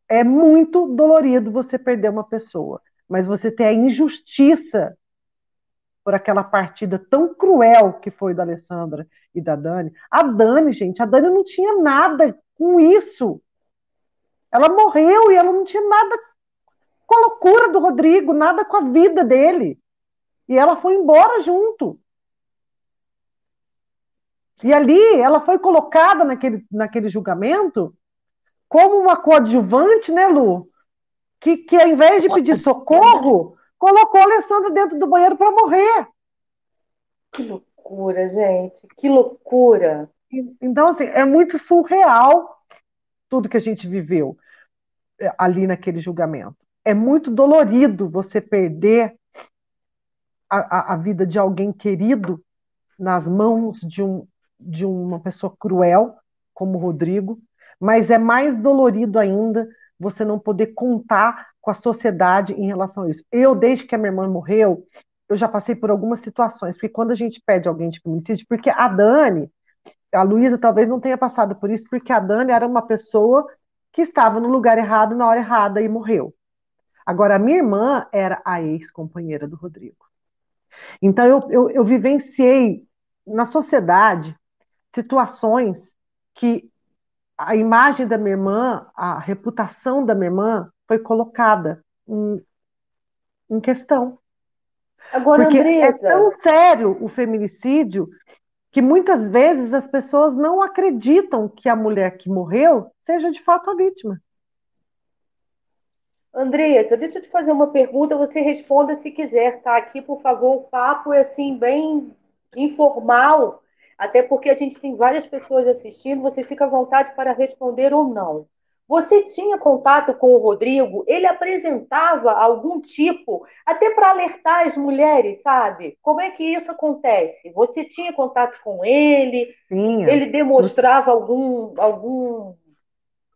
[0.09, 4.97] é muito dolorido você perder uma pessoa, mas você ter a injustiça
[6.09, 9.93] por aquela partida tão cruel que foi da Alessandra e da Dani.
[10.11, 13.43] A Dani, gente, a Dani não tinha nada com isso.
[14.51, 16.19] Ela morreu e ela não tinha nada
[17.05, 19.79] com a loucura do Rodrigo, nada com a vida dele.
[20.49, 22.01] E ela foi embora junto.
[24.65, 27.95] E ali ela foi colocada naquele, naquele julgamento
[28.67, 30.71] como uma coadjuvante, né, Lu?
[31.39, 36.09] Que, que ao invés de pedir socorro, colocou a Alessandra dentro do banheiro para morrer.
[37.33, 38.87] Que loucura, gente.
[38.97, 40.11] Que loucura.
[40.61, 42.59] Então, assim, é muito surreal
[43.29, 44.37] tudo que a gente viveu
[45.21, 46.57] é, ali naquele julgamento.
[46.85, 49.17] É muito dolorido você perder
[50.49, 52.43] a, a, a vida de alguém querido
[52.99, 54.27] nas mãos de, um,
[54.59, 56.17] de uma pessoa cruel,
[56.53, 57.39] como o Rodrigo,
[57.79, 63.11] mas é mais dolorido ainda você não poder contar com a sociedade em relação a
[63.11, 63.25] isso.
[63.33, 64.87] Eu, desde que a minha irmã morreu,
[65.29, 68.71] eu já passei por algumas situações, porque quando a gente pede alguém de feminicídio, porque
[68.71, 69.51] a Dani,
[70.13, 73.47] a Luísa talvez não tenha passado por isso, porque a Dani era uma pessoa
[73.93, 76.35] que estava no lugar errado na hora errada e morreu.
[77.05, 80.07] Agora, a minha irmã era a ex-companheira do Rodrigo.
[81.03, 82.87] Então, eu, eu, eu vivenciei
[83.27, 84.37] na sociedade
[84.95, 85.97] situações
[86.35, 86.71] que
[87.39, 92.45] a imagem da minha irmã, a reputação da minha irmã foi colocada em,
[93.49, 94.19] em questão.
[95.13, 95.87] Agora, Porque Andresa...
[95.87, 98.09] é tão sério o feminicídio
[98.73, 103.71] que muitas vezes as pessoas não acreditam que a mulher que morreu seja de fato
[103.71, 104.21] a vítima.
[106.35, 109.77] Andresa, deixa eu te fazer uma pergunta, você responda se quiser, tá?
[109.77, 112.15] Aqui, por favor, o papo é assim, bem
[112.55, 113.63] informal,
[113.99, 118.09] até porque a gente tem várias pessoas assistindo, você fica à vontade para responder ou
[118.09, 118.47] não.
[118.89, 121.05] Você tinha contato com o Rodrigo?
[121.07, 125.99] Ele apresentava algum tipo, até para alertar as mulheres, sabe?
[126.01, 127.53] Como é que isso acontece?
[127.53, 129.55] Você tinha contato com ele?
[129.69, 130.09] Tinha.
[130.09, 132.55] Ele demonstrava algum, algum,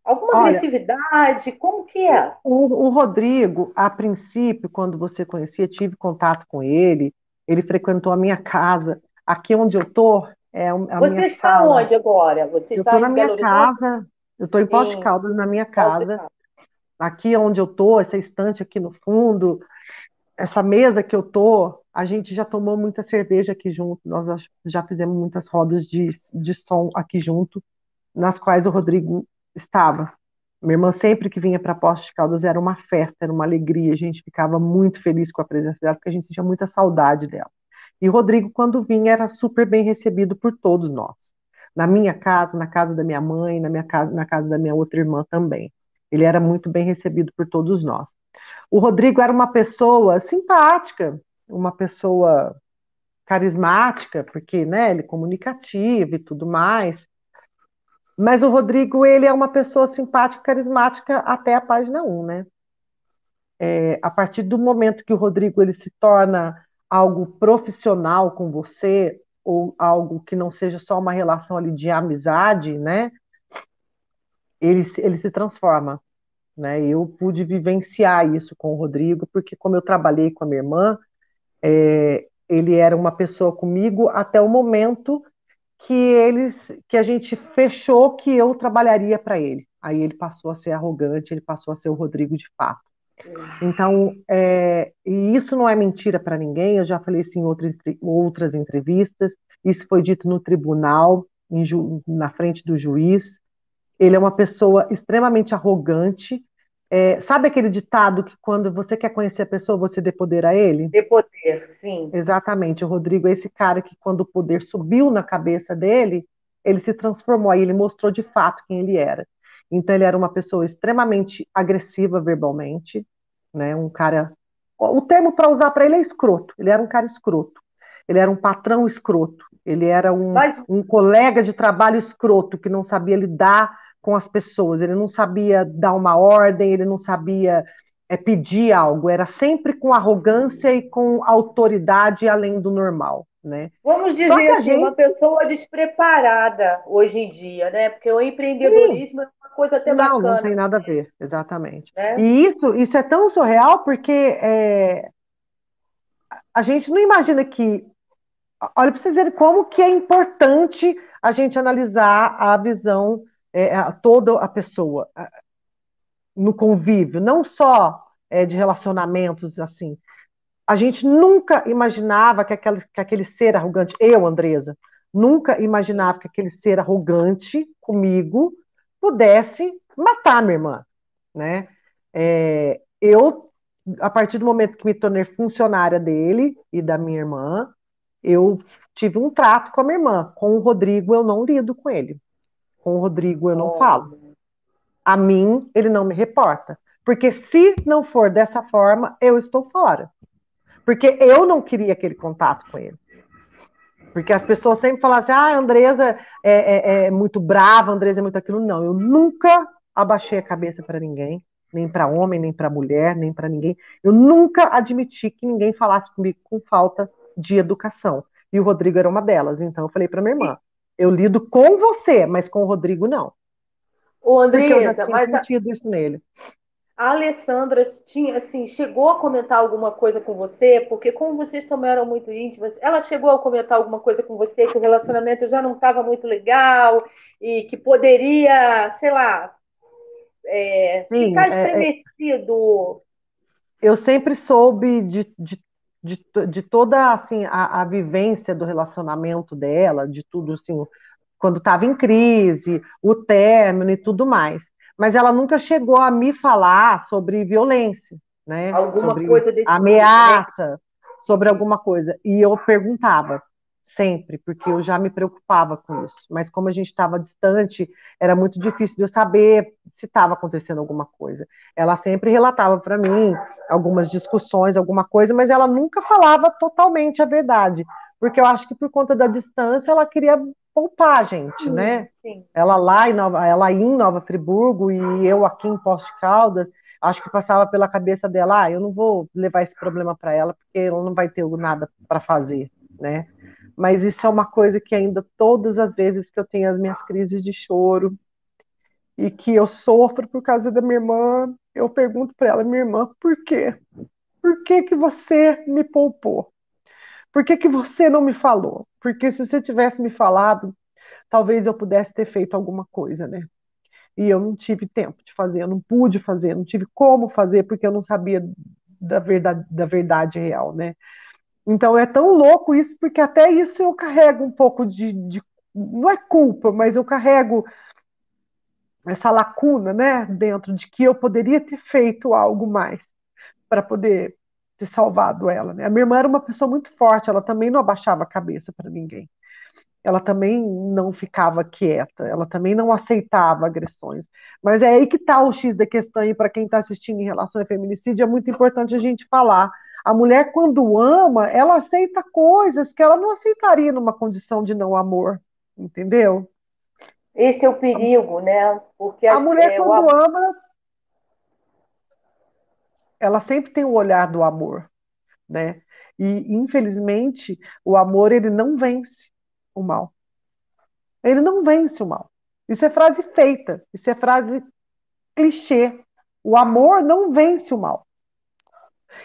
[0.02, 1.52] alguma Olha, agressividade?
[1.52, 2.34] Como que é?
[2.42, 7.12] O, o Rodrigo, a princípio, quando você conhecia, tive contato com ele,
[7.46, 9.02] ele frequentou a minha casa.
[9.26, 11.66] Aqui onde eu tô é a Você está sala.
[11.66, 12.46] onde agora?
[12.46, 13.74] Você Eu está estou na minha Belo Horizonte?
[13.74, 14.06] casa,
[14.38, 16.22] eu estou em Poços de Caldas, na minha casa.
[16.98, 19.60] Aqui onde eu estou, essa estante aqui no fundo,
[20.38, 24.36] essa mesa que eu tô, a gente já tomou muita cerveja aqui junto, nós já-
[24.66, 27.62] já fizemos muitas rodas de, de som aqui junto,
[28.14, 30.12] nas quais o Rodrigo estava.
[30.62, 33.92] Minha irmã sempre que vinha para Poços de Caldas era uma festa, era uma alegria,
[33.92, 37.26] a gente ficava muito feliz com a presença dela, porque a gente sentia muita saudade
[37.28, 37.50] dela.
[38.02, 41.16] E Rodrigo, quando vinha, era super bem recebido por todos nós.
[41.74, 44.74] Na minha casa, na casa da minha mãe, na minha casa, na casa da minha
[44.74, 45.72] outra irmã também.
[46.10, 48.10] Ele era muito bem recebido por todos nós.
[48.68, 52.56] O Rodrigo era uma pessoa simpática, uma pessoa
[53.24, 57.08] carismática, porque, né, ele é comunicativo e tudo mais.
[58.18, 62.46] Mas o Rodrigo, ele é uma pessoa simpática, carismática até a página 1, né?
[63.60, 66.56] É, a partir do momento que o Rodrigo ele se torna
[66.92, 72.76] algo profissional com você, ou algo que não seja só uma relação ali de amizade,
[72.76, 73.10] né?
[74.60, 75.98] Ele, ele se transforma,
[76.54, 76.84] né?
[76.84, 80.98] Eu pude vivenciar isso com o Rodrigo, porque como eu trabalhei com a minha irmã,
[81.62, 85.24] é, ele era uma pessoa comigo até o momento
[85.86, 89.66] que eles, que a gente fechou que eu trabalharia para ele.
[89.80, 92.91] Aí ele passou a ser arrogante, ele passou a ser o Rodrigo de fato.
[93.60, 97.74] Então, é, e isso não é mentira para ninguém, eu já falei isso em outras,
[98.00, 101.62] outras entrevistas, isso foi dito no tribunal, em
[102.06, 103.40] na frente do juiz.
[103.98, 106.42] Ele é uma pessoa extremamente arrogante.
[106.90, 110.54] É, sabe aquele ditado que quando você quer conhecer a pessoa, você dê poder a
[110.54, 110.88] ele?
[110.88, 112.10] De poder, sim.
[112.12, 116.26] Exatamente, o Rodrigo é esse cara que, quando o poder subiu na cabeça dele,
[116.64, 119.26] ele se transformou, aí ele mostrou de fato quem ele era.
[119.70, 123.06] Então, ele era uma pessoa extremamente agressiva verbalmente,
[123.52, 123.74] né?
[123.74, 124.32] Um cara.
[124.78, 126.54] O termo para usar para ele é escroto.
[126.58, 127.60] Ele era um cara escroto.
[128.08, 129.44] Ele era um patrão escroto.
[129.64, 134.26] Ele era um, Mas, um colega de trabalho escroto que não sabia lidar com as
[134.26, 134.80] pessoas.
[134.80, 137.64] Ele não sabia dar uma ordem, ele não sabia
[138.08, 139.08] é, pedir algo.
[139.08, 143.70] Era sempre com arrogância e com autoridade além do normal, né?
[143.82, 147.88] vamos dizer a assim, gente uma pessoa despreparada hoje em dia, né?
[147.88, 151.92] Porque o empreendedorismo é uma coisa até Não, não bacana, tem nada a ver, exatamente.
[151.96, 152.20] né?
[152.20, 155.08] E isso, isso é tão surreal porque é,
[156.54, 157.84] a gente não imagina que.
[158.76, 163.90] Olha, para vocês verem como que é importante a gente analisar a visão, é, a-
[163.90, 165.08] toda a pessoa
[166.34, 169.98] no convívio, não só é, de relacionamentos assim.
[170.66, 174.76] A gente nunca imaginava que aquele, que aquele ser arrogante, eu, Andresa,
[175.12, 178.52] nunca imaginava que aquele ser arrogante comigo
[179.02, 180.86] pudesse matar minha irmã,
[181.34, 181.66] né?
[182.14, 183.50] É, eu,
[184.00, 187.68] a partir do momento que me tornei funcionária dele e da minha irmã,
[188.22, 188.60] eu
[188.94, 190.32] tive um trato com a minha irmã.
[190.36, 192.16] Com o Rodrigo, eu não lido com ele.
[192.78, 194.16] Com o Rodrigo, eu não falo.
[195.04, 196.78] A mim, ele não me reporta.
[197.04, 200.08] Porque se não for dessa forma, eu estou fora.
[200.84, 202.96] Porque eu não queria aquele contato com ele.
[204.12, 207.94] Porque as pessoas sempre falam assim, ah, a Andresa é, é- é muito brava, a
[207.94, 208.60] Andresa é muito aquilo.
[208.60, 211.42] Não, eu nunca abaixei a cabeça para ninguém,
[211.72, 213.76] nem para homem, nem para mulher, nem para ninguém.
[214.02, 218.24] Eu nunca admiti que ninguém falasse comigo com falta de educação.
[218.52, 219.60] E o Rodrigo era uma delas.
[219.62, 220.58] Então eu falei para minha irmã,
[220.98, 223.32] eu lido com você, mas com o Rodrigo não.
[224.22, 226.22] Ô, Porque eu já Andresa, tinha mas sentido isso nele.
[227.02, 230.86] A Alessandra tinha, assim, chegou a comentar alguma coisa com você?
[230.88, 234.68] Porque como vocês também eram muito íntimas, ela chegou a comentar alguma coisa com você
[234.68, 237.04] que o relacionamento já não estava muito legal
[237.40, 239.52] e que poderia, sei lá,
[240.46, 243.02] é, Sim, ficar é- é- estremecido.
[243.82, 245.60] eu sempre soube de, de
[246.04, 250.84] de, de toda assim a, a, vivência do relacionamento dela, de tudo assim,
[251.38, 254.64] quando estava em crise, o término e tudo mais.
[255.02, 258.70] Mas ela nunca chegou a me falar sobre violência, né?
[258.70, 260.76] Alguma sobre coisa desse ameaça, tipo, né?
[261.22, 262.16] sobre alguma coisa.
[262.24, 263.42] E eu perguntava,
[263.96, 266.24] sempre, porque eu já me preocupava com isso.
[266.30, 267.90] Mas como a gente estava distante,
[268.20, 271.48] era muito difícil de eu saber se estava acontecendo alguma coisa.
[271.74, 273.34] Ela sempre relatava para mim
[273.68, 277.84] algumas discussões, alguma coisa, mas ela nunca falava totalmente a verdade,
[278.20, 280.40] porque eu acho que por conta da distância ela queria
[280.74, 282.08] poupar a gente, sim, né?
[282.22, 282.44] Sim.
[282.54, 286.68] Ela lá em Nova, ela em Nova Friburgo e eu aqui em Poste Caldas,
[287.00, 290.54] acho que passava pela cabeça dela, ah, eu não vou levar esse problema para ela
[290.54, 292.70] porque ela não vai ter nada para fazer,
[293.00, 293.26] né?
[293.76, 297.02] mas isso é uma coisa que ainda todas as vezes que eu tenho as minhas
[297.02, 298.16] crises de choro
[299.16, 303.10] e que eu sofro por causa da minha irmã, eu pergunto para ela, minha irmã,
[303.20, 303.76] por quê?
[304.40, 306.51] Por que que você me poupou?
[307.32, 308.86] Por que que você não me falou?
[309.00, 310.74] Porque se você tivesse me falado,
[311.30, 313.46] talvez eu pudesse ter feito alguma coisa, né?
[314.16, 317.62] E eu não tive tempo de fazer, eu não pude fazer, não tive como fazer
[317.64, 318.42] porque eu não sabia
[319.00, 320.94] da verdade, da verdade real, né?
[321.66, 325.42] Então é tão louco isso, porque até isso eu carrego um pouco de, de
[325.74, 327.64] não é culpa, mas eu carrego
[329.06, 333.00] essa lacuna, né, dentro de que eu poderia ter feito algo mais
[333.68, 334.36] para poder
[334.82, 335.72] ter salvado ela.
[335.72, 335.84] Né?
[335.84, 338.90] A minha irmã era uma pessoa muito forte, ela também não abaixava a cabeça para
[338.90, 339.30] ninguém.
[340.04, 344.26] Ela também não ficava quieta, ela também não aceitava agressões.
[344.60, 347.24] Mas é aí que está o X da questão, e para quem está assistindo em
[347.24, 349.70] relação ao feminicídio, é muito importante a gente falar
[350.04, 354.96] a mulher, quando ama, ela aceita coisas que ela não aceitaria numa condição de não
[354.96, 355.40] amor,
[355.78, 356.50] entendeu?
[357.32, 358.80] Esse é o perigo, né?
[358.98, 360.16] Porque a mulher, é, quando o...
[360.16, 360.56] ama,
[363.22, 364.90] ela sempre tem o olhar do amor,
[365.48, 365.80] né?
[366.18, 369.30] E, infelizmente, o amor, ele não vence
[369.72, 370.12] o mal.
[371.22, 372.28] Ele não vence o mal.
[372.68, 374.60] Isso é frase feita, isso é frase
[375.36, 376.04] clichê.
[376.42, 378.04] O amor não vence o mal.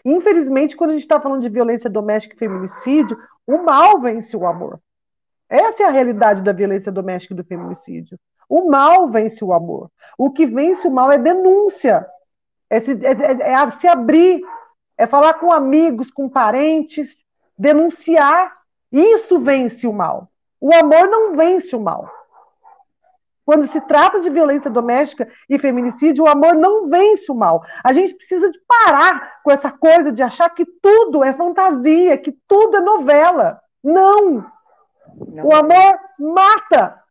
[0.05, 3.17] Infelizmente, quando a gente está falando de violência doméstica e feminicídio,
[3.47, 4.79] o mal vence o amor.
[5.49, 8.19] Essa é a realidade da violência doméstica e do feminicídio.
[8.47, 9.91] O mal vence o amor.
[10.19, 12.07] O que vence o mal é denúncia,
[12.69, 14.41] é se, é, é, é se abrir,
[14.97, 17.23] é falar com amigos, com parentes,
[17.57, 18.55] denunciar.
[18.91, 20.29] Isso vence o mal.
[20.59, 22.09] O amor não vence o mal.
[23.45, 27.63] Quando se trata de violência doméstica e feminicídio, o amor não vence o mal.
[27.81, 32.33] A gente precisa de parar com essa coisa de achar que tudo é fantasia, que
[32.45, 33.61] tudo é novela.
[33.81, 34.45] Não!
[35.27, 35.45] não.
[35.45, 37.01] O amor mata.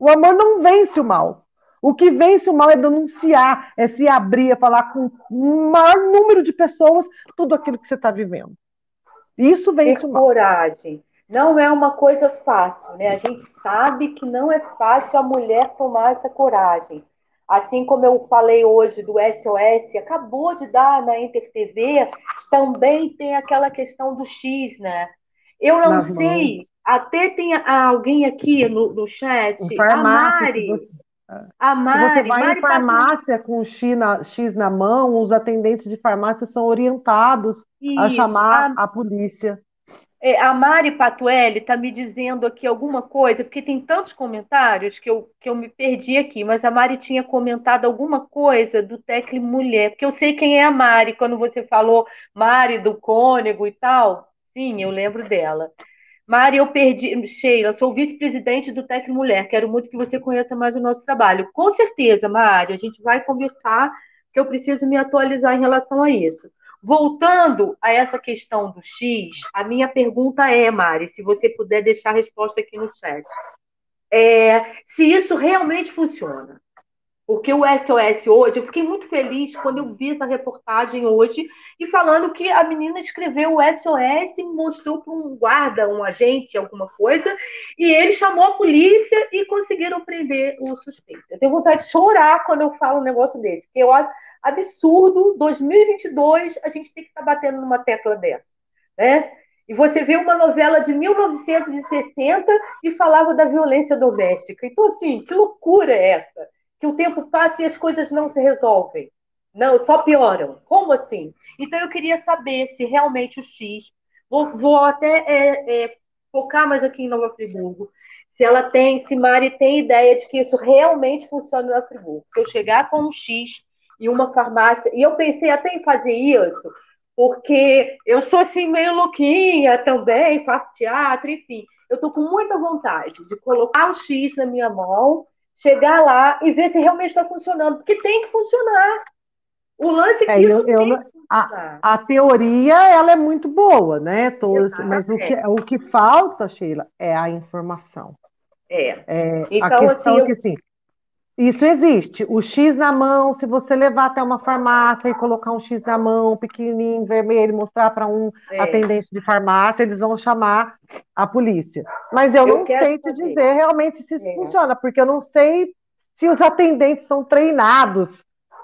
[0.00, 1.46] O amor não vence o mal.
[1.82, 5.96] O que vence o mal é denunciar, é se abrir, é falar com o maior
[6.12, 7.06] número de pessoas
[7.36, 8.54] tudo aquilo que você está vivendo.
[9.36, 10.22] Isso vence Ter o mal.
[10.24, 13.08] coragem não é uma coisa fácil, né?
[13.10, 17.04] A gente sabe que não é fácil a mulher tomar essa coragem.
[17.48, 22.08] Assim como eu falei hoje do SOS, acabou de dar na Inter TV,
[22.50, 25.08] também tem aquela questão do X, né?
[25.60, 26.66] Eu não Nas sei, mãos.
[26.84, 30.68] até tem alguém aqui no, no chat, a Mari.
[31.58, 33.44] A Mari, Se você vai Mari em farmácia tá...
[33.44, 38.72] com X na, X na mão, os atendentes de farmácia são orientados Isso, a chamar
[38.76, 38.84] a...
[38.84, 39.60] a polícia.
[40.22, 45.08] É, a Mari Patuelli está me dizendo aqui alguma coisa, porque tem tantos comentários que
[45.08, 49.40] eu, que eu me perdi aqui, mas a Mari tinha comentado alguma coisa do Tecle
[49.40, 53.72] Mulher, porque eu sei quem é a Mari, quando você falou Mari do Cônego e
[53.72, 54.28] tal.
[54.52, 55.70] Sim, eu lembro dela.
[56.30, 57.26] Mari, eu perdi.
[57.26, 59.48] Sheila, sou vice-presidente do Tec Mulher.
[59.48, 61.50] Quero muito que você conheça mais o nosso trabalho.
[61.52, 63.90] Com certeza, Mari, a gente vai conversar,
[64.32, 66.48] que eu preciso me atualizar em relação a isso.
[66.80, 72.10] Voltando a essa questão do X, a minha pergunta é, Mari, se você puder deixar
[72.10, 73.26] a resposta aqui no chat.
[74.08, 76.62] É, se isso realmente funciona.
[77.30, 81.86] Porque o SOS hoje, eu fiquei muito feliz quando eu vi essa reportagem hoje e
[81.86, 86.88] falando que a menina escreveu o SOS e mostrou para um guarda, um agente, alguma
[86.88, 87.32] coisa,
[87.78, 91.22] e ele chamou a polícia e conseguiram prender o suspeito.
[91.30, 94.10] Eu tenho vontade de chorar quando eu falo um negócio desse, porque eu acho
[94.42, 98.44] absurdo, 2022, a gente tem que estar tá batendo numa tecla dessa,
[98.98, 99.30] né?
[99.68, 102.52] E você vê uma novela de 1960
[102.82, 104.66] e falava da violência doméstica.
[104.66, 106.59] Então, assim, que loucura é essa?
[106.80, 109.12] Que o tempo passa e as coisas não se resolvem.
[109.54, 110.60] Não, só pioram.
[110.64, 111.34] Como assim?
[111.58, 113.92] Então eu queria saber se realmente o X,
[114.28, 115.96] vou, vou até é, é,
[116.32, 117.90] focar mais aqui em Nova Friburgo,
[118.32, 122.24] se ela tem, se Mari tem ideia de que isso realmente funciona na Friburgo.
[122.32, 123.62] Se eu chegar com um X
[123.98, 126.70] e uma farmácia, e eu pensei até em fazer isso,
[127.14, 131.66] porque eu sou assim meio louquinha também, faço teatro, enfim.
[131.90, 135.26] Eu estou com muita vontade de colocar o X na minha mão,
[135.60, 139.04] chegar lá e ver se realmente está funcionando, porque tem que funcionar.
[139.78, 140.98] O lance é que é, isso eu, eu,
[141.30, 144.30] a, a, teoria ela é muito boa, né?
[144.30, 148.14] Todos, mas o que, o que falta, Sheila, é a informação.
[148.68, 149.04] É.
[149.06, 150.54] é então, a questão assim, é que assim,
[151.48, 152.26] isso existe.
[152.28, 155.96] O X na mão, se você levar até uma farmácia e colocar um X na
[155.96, 158.60] mão, pequenininho, vermelho, mostrar para um é.
[158.60, 160.74] atendente de farmácia, eles vão chamar
[161.16, 161.82] a polícia.
[162.12, 164.34] Mas eu, eu não sei te dizer realmente se isso é.
[164.34, 165.74] funciona, porque eu não sei
[166.14, 168.10] se os atendentes são treinados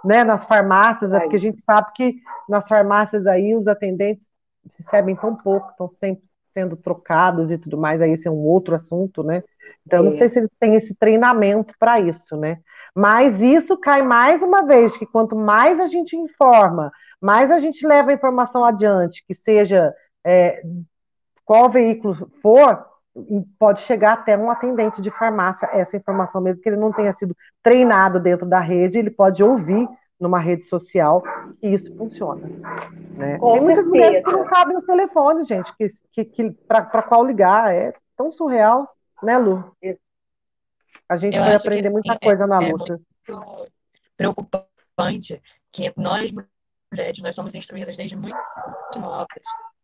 [0.05, 2.17] né, nas farmácias, é porque a gente sabe que
[2.47, 4.29] nas farmácias aí os atendentes
[4.77, 8.75] recebem tão pouco, estão sempre sendo trocados e tudo mais, aí esse é um outro
[8.75, 9.43] assunto, né?
[9.87, 10.03] Então, é.
[10.03, 12.59] não sei se eles têm esse treinamento para isso, né?
[12.95, 17.87] Mas isso cai mais uma vez, que quanto mais a gente informa, mais a gente
[17.87, 20.63] leva a informação adiante, que seja é,
[21.45, 22.85] qual veículo for,
[23.59, 27.37] pode chegar até um atendente de farmácia essa informação, mesmo que ele não tenha sido
[27.63, 31.23] treinado dentro da rede, ele pode ouvir numa rede social
[31.63, 32.49] e isso funciona.
[33.13, 33.39] Né?
[33.39, 33.89] Com Tem muitas certeza.
[33.89, 38.33] mulheres que não sabem os telefones, gente, que, que, que para qual ligar, é tão
[38.33, 38.89] surreal,
[39.23, 39.77] né, Lu?
[41.09, 43.01] A gente Eu vai aprender muita é, coisa na é luta.
[43.29, 43.73] Muito
[44.17, 48.37] preocupante que nós mulheres nós somos instruídas desde muito
[48.99, 49.27] novas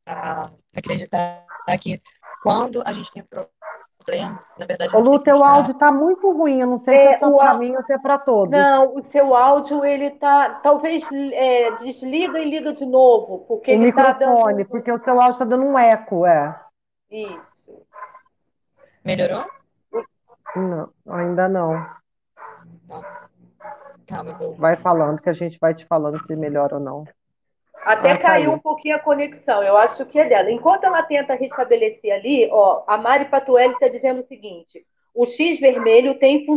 [0.06, 1.44] a acreditar
[1.80, 2.00] que
[2.42, 4.96] quando a gente tem problema, na verdade.
[4.96, 6.60] Ô, Lu, teu áudio está muito ruim.
[6.60, 8.50] Eu não sei é, se é só para mim ou se é para todos.
[8.50, 10.60] Não, o seu áudio ele tá.
[10.62, 14.64] Talvez é, desliga e liga de novo, porque o ele microfone, tá dando...
[14.66, 16.58] porque o seu áudio está dando um eco, é.
[17.10, 17.51] Isso.
[19.04, 19.44] Melhorou?
[20.54, 21.86] Não, ainda não.
[24.06, 24.54] Calma, vou...
[24.54, 27.04] Vai falando que a gente vai te falando se melhora ou não.
[27.84, 30.50] Até caiu um pouquinho a conexão, eu acho que é dela.
[30.52, 35.58] Enquanto ela tenta restabelecer ali, ó, a Mari Patuelli está dizendo o seguinte: o X
[35.58, 36.56] vermelho tem fun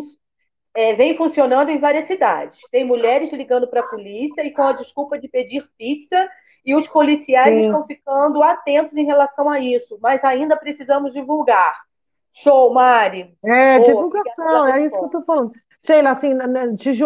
[0.75, 2.59] é, vem funcionando em várias cidades.
[2.69, 6.29] Tem mulheres ligando para a polícia e com a desculpa de pedir pizza,
[6.65, 7.61] e os policiais Sim.
[7.61, 11.81] estão ficando atentos em relação a isso, mas ainda precisamos divulgar.
[12.35, 13.33] Show, Mari.
[13.43, 15.51] É, Boa, divulgação, é isso que eu estou falando.
[15.85, 16.33] Sheila, assim,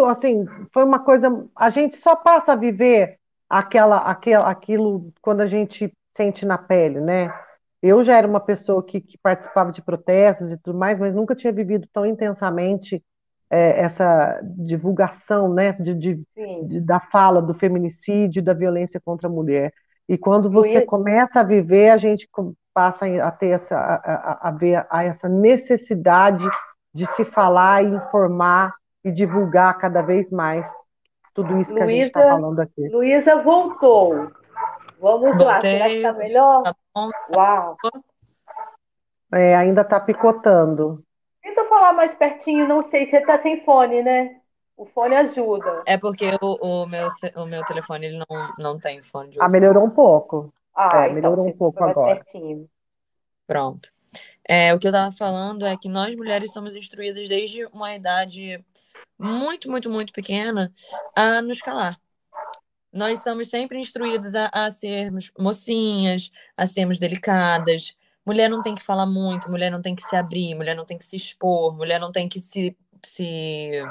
[0.08, 1.46] assim, foi uma coisa.
[1.54, 3.16] A gente só passa a viver
[3.48, 7.32] aquela, aquela, aquilo quando a gente sente na pele, né?
[7.80, 11.34] Eu já era uma pessoa que, que participava de protestos e tudo mais, mas nunca
[11.34, 13.02] tinha vivido tão intensamente
[13.48, 16.22] é, essa divulgação, né, de, de,
[16.66, 19.72] de, da fala do feminicídio, da violência contra a mulher.
[20.08, 22.28] E quando você começa a viver, a gente
[22.74, 26.48] passa a ter essa, a, a, ver a essa necessidade
[26.94, 30.68] de se falar e informar e divulgar cada vez mais
[31.34, 32.88] tudo isso que Luísa, a gente está falando aqui.
[32.88, 34.30] Luísa voltou.
[35.00, 36.62] Vamos Voltei, lá, será que está melhor?
[36.62, 36.74] Tá
[37.34, 37.76] Uau!
[39.32, 41.02] É, ainda está picotando.
[41.42, 44.36] Tenta falar mais pertinho, não sei, você está sem fone, né?
[44.76, 45.82] O fone ajuda.
[45.86, 49.48] É porque o, o, meu, o meu telefone ele não, não tem fone de Ah,
[49.48, 50.52] melhorou um pouco.
[50.74, 52.16] Ah, é, então, melhorou um pouco agora.
[52.16, 52.68] Pertinho.
[53.46, 53.90] Pronto.
[54.48, 58.64] É, o que eu estava falando é que nós mulheres somos instruídas desde uma idade
[59.18, 60.72] muito, muito, muito pequena
[61.14, 62.00] a nos calar.
[62.92, 67.96] Nós somos sempre instruídas a, a sermos mocinhas, a sermos delicadas.
[68.26, 70.98] Mulher não tem que falar muito, mulher não tem que se abrir, mulher não tem
[70.98, 73.82] que se expor, mulher não tem que se, se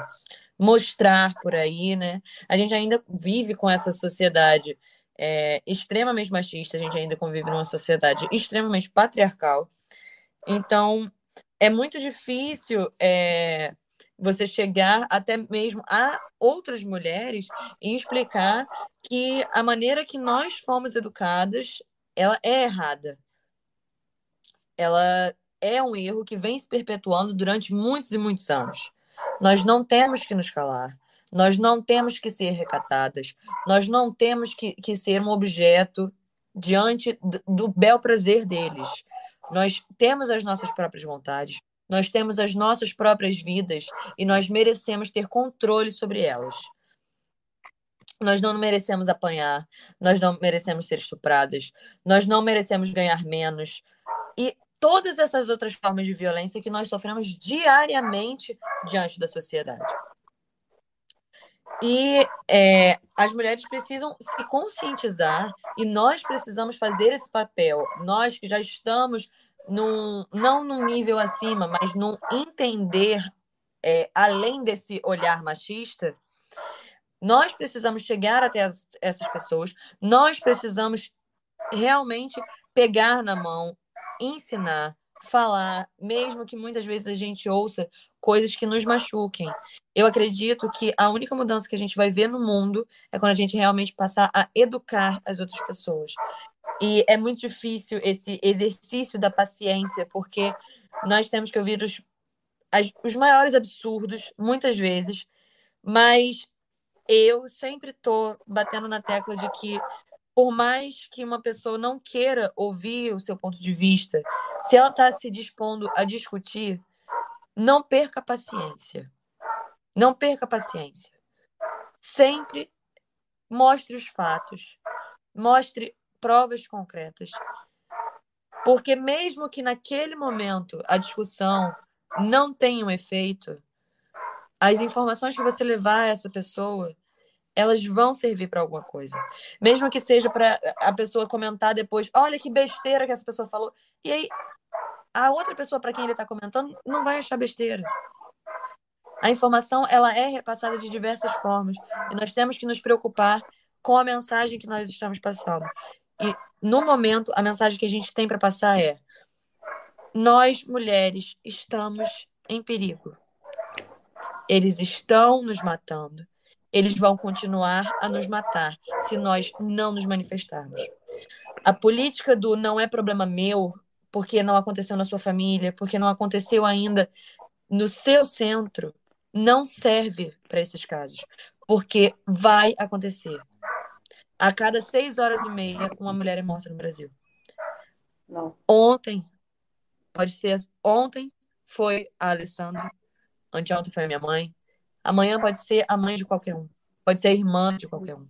[0.58, 2.20] mostrar por aí, né?
[2.48, 4.76] A gente ainda vive com essa sociedade
[5.22, 9.70] é, extremamente machista, a gente ainda convive numa sociedade extremamente patriarcal.
[10.48, 11.12] Então,
[11.60, 13.76] é muito difícil é,
[14.18, 17.48] você chegar até mesmo a outras mulheres
[17.82, 18.66] e explicar
[19.02, 21.82] que a maneira que nós fomos educadas,
[22.16, 23.18] ela é errada.
[24.74, 28.90] Ela é um erro que vem se perpetuando durante muitos e muitos anos.
[29.38, 30.98] Nós não temos que nos calar.
[31.32, 33.34] Nós não temos que ser recatadas.
[33.66, 36.12] Nós não temos que, que ser um objeto
[36.54, 38.88] diante do bel prazer deles.
[39.50, 45.10] Nós temos as nossas próprias vontades, nós temos as nossas próprias vidas e nós merecemos
[45.10, 46.56] ter controle sobre elas.
[48.20, 49.66] Nós não merecemos apanhar,
[50.00, 51.72] nós não merecemos ser estupradas,
[52.04, 53.82] nós não merecemos ganhar menos.
[54.36, 59.84] E todas essas outras formas de violência que nós sofremos diariamente diante da sociedade.
[61.82, 67.84] E é, as mulheres precisam se conscientizar e nós precisamos fazer esse papel.
[68.04, 69.30] Nós que já estamos
[69.68, 73.22] num, não num nível acima, mas num entender
[73.82, 76.16] é, além desse olhar machista,
[77.20, 81.12] Nós precisamos chegar até as, essas pessoas, nós precisamos
[81.72, 82.40] realmente
[82.74, 83.76] pegar na mão,
[84.20, 84.96] ensinar,
[85.26, 87.88] falar, mesmo que muitas vezes a gente ouça
[88.20, 89.50] coisas que nos machuquem.
[89.94, 93.32] Eu acredito que a única mudança que a gente vai ver no mundo é quando
[93.32, 96.12] a gente realmente passar a educar as outras pessoas.
[96.80, 100.54] E é muito difícil esse exercício da paciência, porque
[101.06, 102.02] nós temos que ouvir os,
[102.72, 105.26] as, os maiores absurdos, muitas vezes,
[105.82, 106.48] mas
[107.08, 109.80] eu sempre estou batendo na tecla de que
[110.34, 114.22] por mais que uma pessoa não queira ouvir o seu ponto de vista,
[114.62, 116.80] se ela está se dispondo a discutir,
[117.56, 119.10] não perca a paciência.
[119.94, 121.12] Não perca a paciência.
[122.00, 122.72] Sempre
[123.50, 124.78] mostre os fatos,
[125.34, 127.30] mostre provas concretas.
[128.64, 131.74] Porque mesmo que naquele momento a discussão
[132.20, 133.60] não tenha um efeito,
[134.60, 136.94] as informações que você levar a essa pessoa
[137.54, 139.16] elas vão servir para alguma coisa.
[139.60, 143.72] Mesmo que seja para a pessoa comentar depois, olha que besteira que essa pessoa falou.
[144.04, 144.28] E aí,
[145.12, 147.82] a outra pessoa para quem ele está comentando não vai achar besteira.
[149.22, 151.76] A informação ela é repassada de diversas formas
[152.10, 153.42] e nós temos que nos preocupar
[153.82, 155.66] com a mensagem que nós estamos passando.
[156.20, 158.98] E no momento, a mensagem que a gente tem para passar é:
[160.14, 163.16] nós mulheres estamos em perigo.
[164.48, 166.26] Eles estão nos matando
[166.72, 170.80] eles vão continuar a nos matar se nós não nos manifestarmos.
[171.64, 173.74] A política do não é problema meu,
[174.10, 177.10] porque não aconteceu na sua família, porque não aconteceu ainda
[177.68, 178.94] no seu centro,
[179.32, 181.24] não serve para esses casos,
[181.66, 183.40] porque vai acontecer.
[184.38, 187.10] A cada seis horas e meia, uma mulher é morta no Brasil.
[188.28, 188.56] Não.
[188.66, 189.24] Ontem,
[190.12, 191.32] pode ser, ontem
[191.66, 192.90] foi a Alessandra,
[193.52, 194.54] anteontem foi a minha mãe,
[195.02, 196.68] Amanhã pode ser a mãe de qualquer um.
[197.04, 198.26] Pode ser a irmã de qualquer um.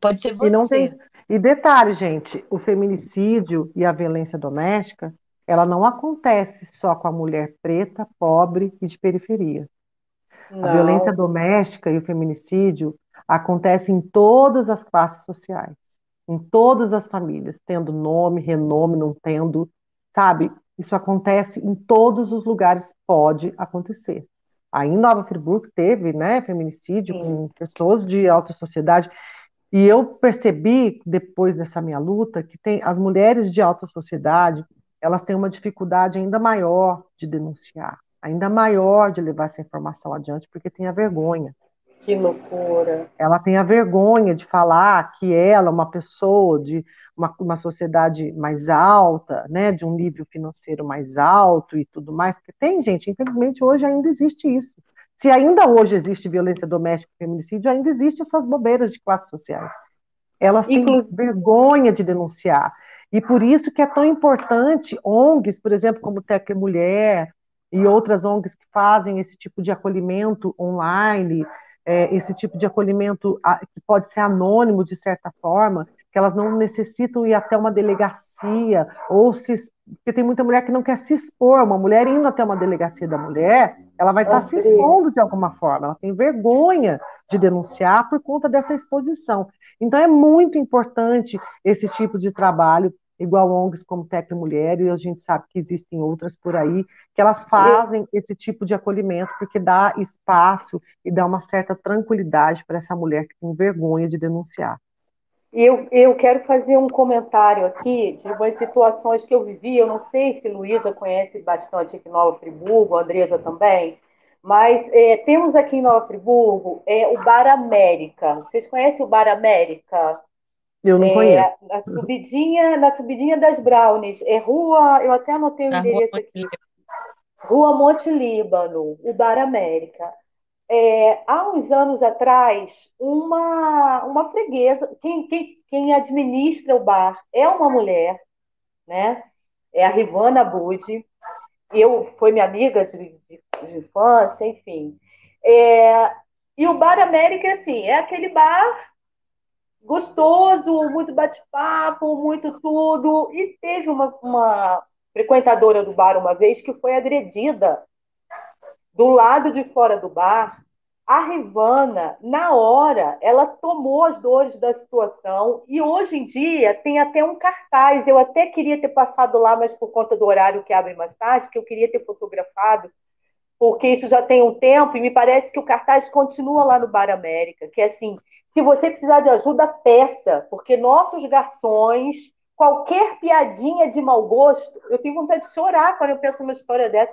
[0.00, 0.48] Pode ser você.
[0.48, 0.94] E, não tem...
[1.28, 5.14] e detalhe, gente, o feminicídio e a violência doméstica,
[5.46, 9.68] ela não acontece só com a mulher preta, pobre e de periferia.
[10.50, 10.64] Não.
[10.64, 12.94] A violência doméstica e o feminicídio
[13.26, 15.76] acontecem em todas as classes sociais,
[16.28, 19.68] em todas as famílias, tendo nome, renome, não tendo,
[20.14, 20.50] sabe?
[20.78, 24.26] Isso acontece em todos os lugares, pode acontecer.
[24.76, 27.22] Aí em Nova Friburgo teve, né, feminicídio Sim.
[27.22, 29.10] com pessoas de alta sociedade.
[29.72, 34.62] E eu percebi, depois dessa minha luta, que tem as mulheres de alta sociedade,
[35.00, 40.46] elas têm uma dificuldade ainda maior de denunciar, ainda maior de levar essa informação adiante,
[40.52, 41.56] porque tem a vergonha.
[42.06, 43.10] Que loucura.
[43.18, 46.86] Ela tem a vergonha de falar que ela, uma pessoa de
[47.16, 52.36] uma, uma sociedade mais alta, né, de um nível financeiro mais alto e tudo mais,
[52.36, 54.76] porque tem, gente, infelizmente hoje ainda existe isso.
[55.16, 59.72] Se ainda hoje existe violência doméstica e feminicídio, ainda existe essas bobeiras de classes sociais.
[60.38, 62.72] Elas têm Inclu vergonha de denunciar.
[63.10, 67.32] E por isso que é tão importante ONGs, por exemplo, como Tec Mulher
[67.72, 71.44] e outras ONGs que fazem esse tipo de acolhimento online,
[71.86, 73.40] é, esse tipo de acolhimento
[73.72, 78.88] que pode ser anônimo de certa forma, que elas não necessitam ir até uma delegacia,
[79.08, 79.54] ou se.
[79.98, 83.06] Porque tem muita mulher que não quer se expor, uma mulher indo até uma delegacia
[83.06, 88.10] da mulher, ela vai estar se expondo de alguma forma, ela tem vergonha de denunciar
[88.10, 89.46] por conta dessa exposição.
[89.80, 94.96] Então é muito importante esse tipo de trabalho igual ONGs como Tecno Mulher, e a
[94.96, 99.58] gente sabe que existem outras por aí, que elas fazem esse tipo de acolhimento, porque
[99.58, 104.78] dá espaço e dá uma certa tranquilidade para essa mulher que tem vergonha de denunciar.
[105.52, 109.78] Eu, eu quero fazer um comentário aqui de umas situações que eu vivi.
[109.78, 113.98] Eu não sei se Luísa conhece bastante aqui em Nova Friburgo, a Andresa também,
[114.42, 118.34] mas é, temos aqui em Nova Friburgo é, o Bar América.
[118.34, 120.20] Vocês conhecem o Bar América?
[120.86, 121.56] Eu não é, conheço.
[121.62, 124.22] Na subidinha, na subidinha das Brownies.
[124.22, 126.42] É rua, eu até anotei o na endereço rua aqui.
[127.38, 130.12] Rua Monte Líbano, o Bar América.
[130.68, 137.48] É, há uns anos atrás, uma, uma freguesa, quem, quem, quem administra o bar é
[137.48, 138.18] uma mulher,
[138.86, 139.22] né?
[139.72, 141.06] É a Rivana Budi.
[141.72, 144.98] Eu foi minha amiga de, de, de infância, enfim.
[145.44, 146.10] É,
[146.58, 148.95] e o Bar América, assim, é aquele bar
[149.86, 153.30] gostoso, muito bate-papo, muito tudo.
[153.32, 154.82] E teve uma, uma
[155.12, 157.82] frequentadora do bar uma vez que foi agredida
[158.94, 160.62] do lado de fora do bar.
[161.06, 166.98] A Rivana, na hora, ela tomou as dores da situação e hoje em dia tem
[166.98, 168.06] até um cartaz.
[168.08, 171.48] Eu até queria ter passado lá, mas por conta do horário que abre mais tarde,
[171.50, 172.90] que eu queria ter fotografado.
[173.58, 176.88] porque isso já tem um tempo e me parece que o cartaz continua lá no
[176.88, 178.18] Bar América, que é assim,
[178.56, 182.16] se você precisar de ajuda, peça, porque nossos garçons,
[182.54, 186.88] qualquer piadinha de mau gosto, eu tenho vontade de chorar quando eu penso numa história
[186.88, 187.12] dessa.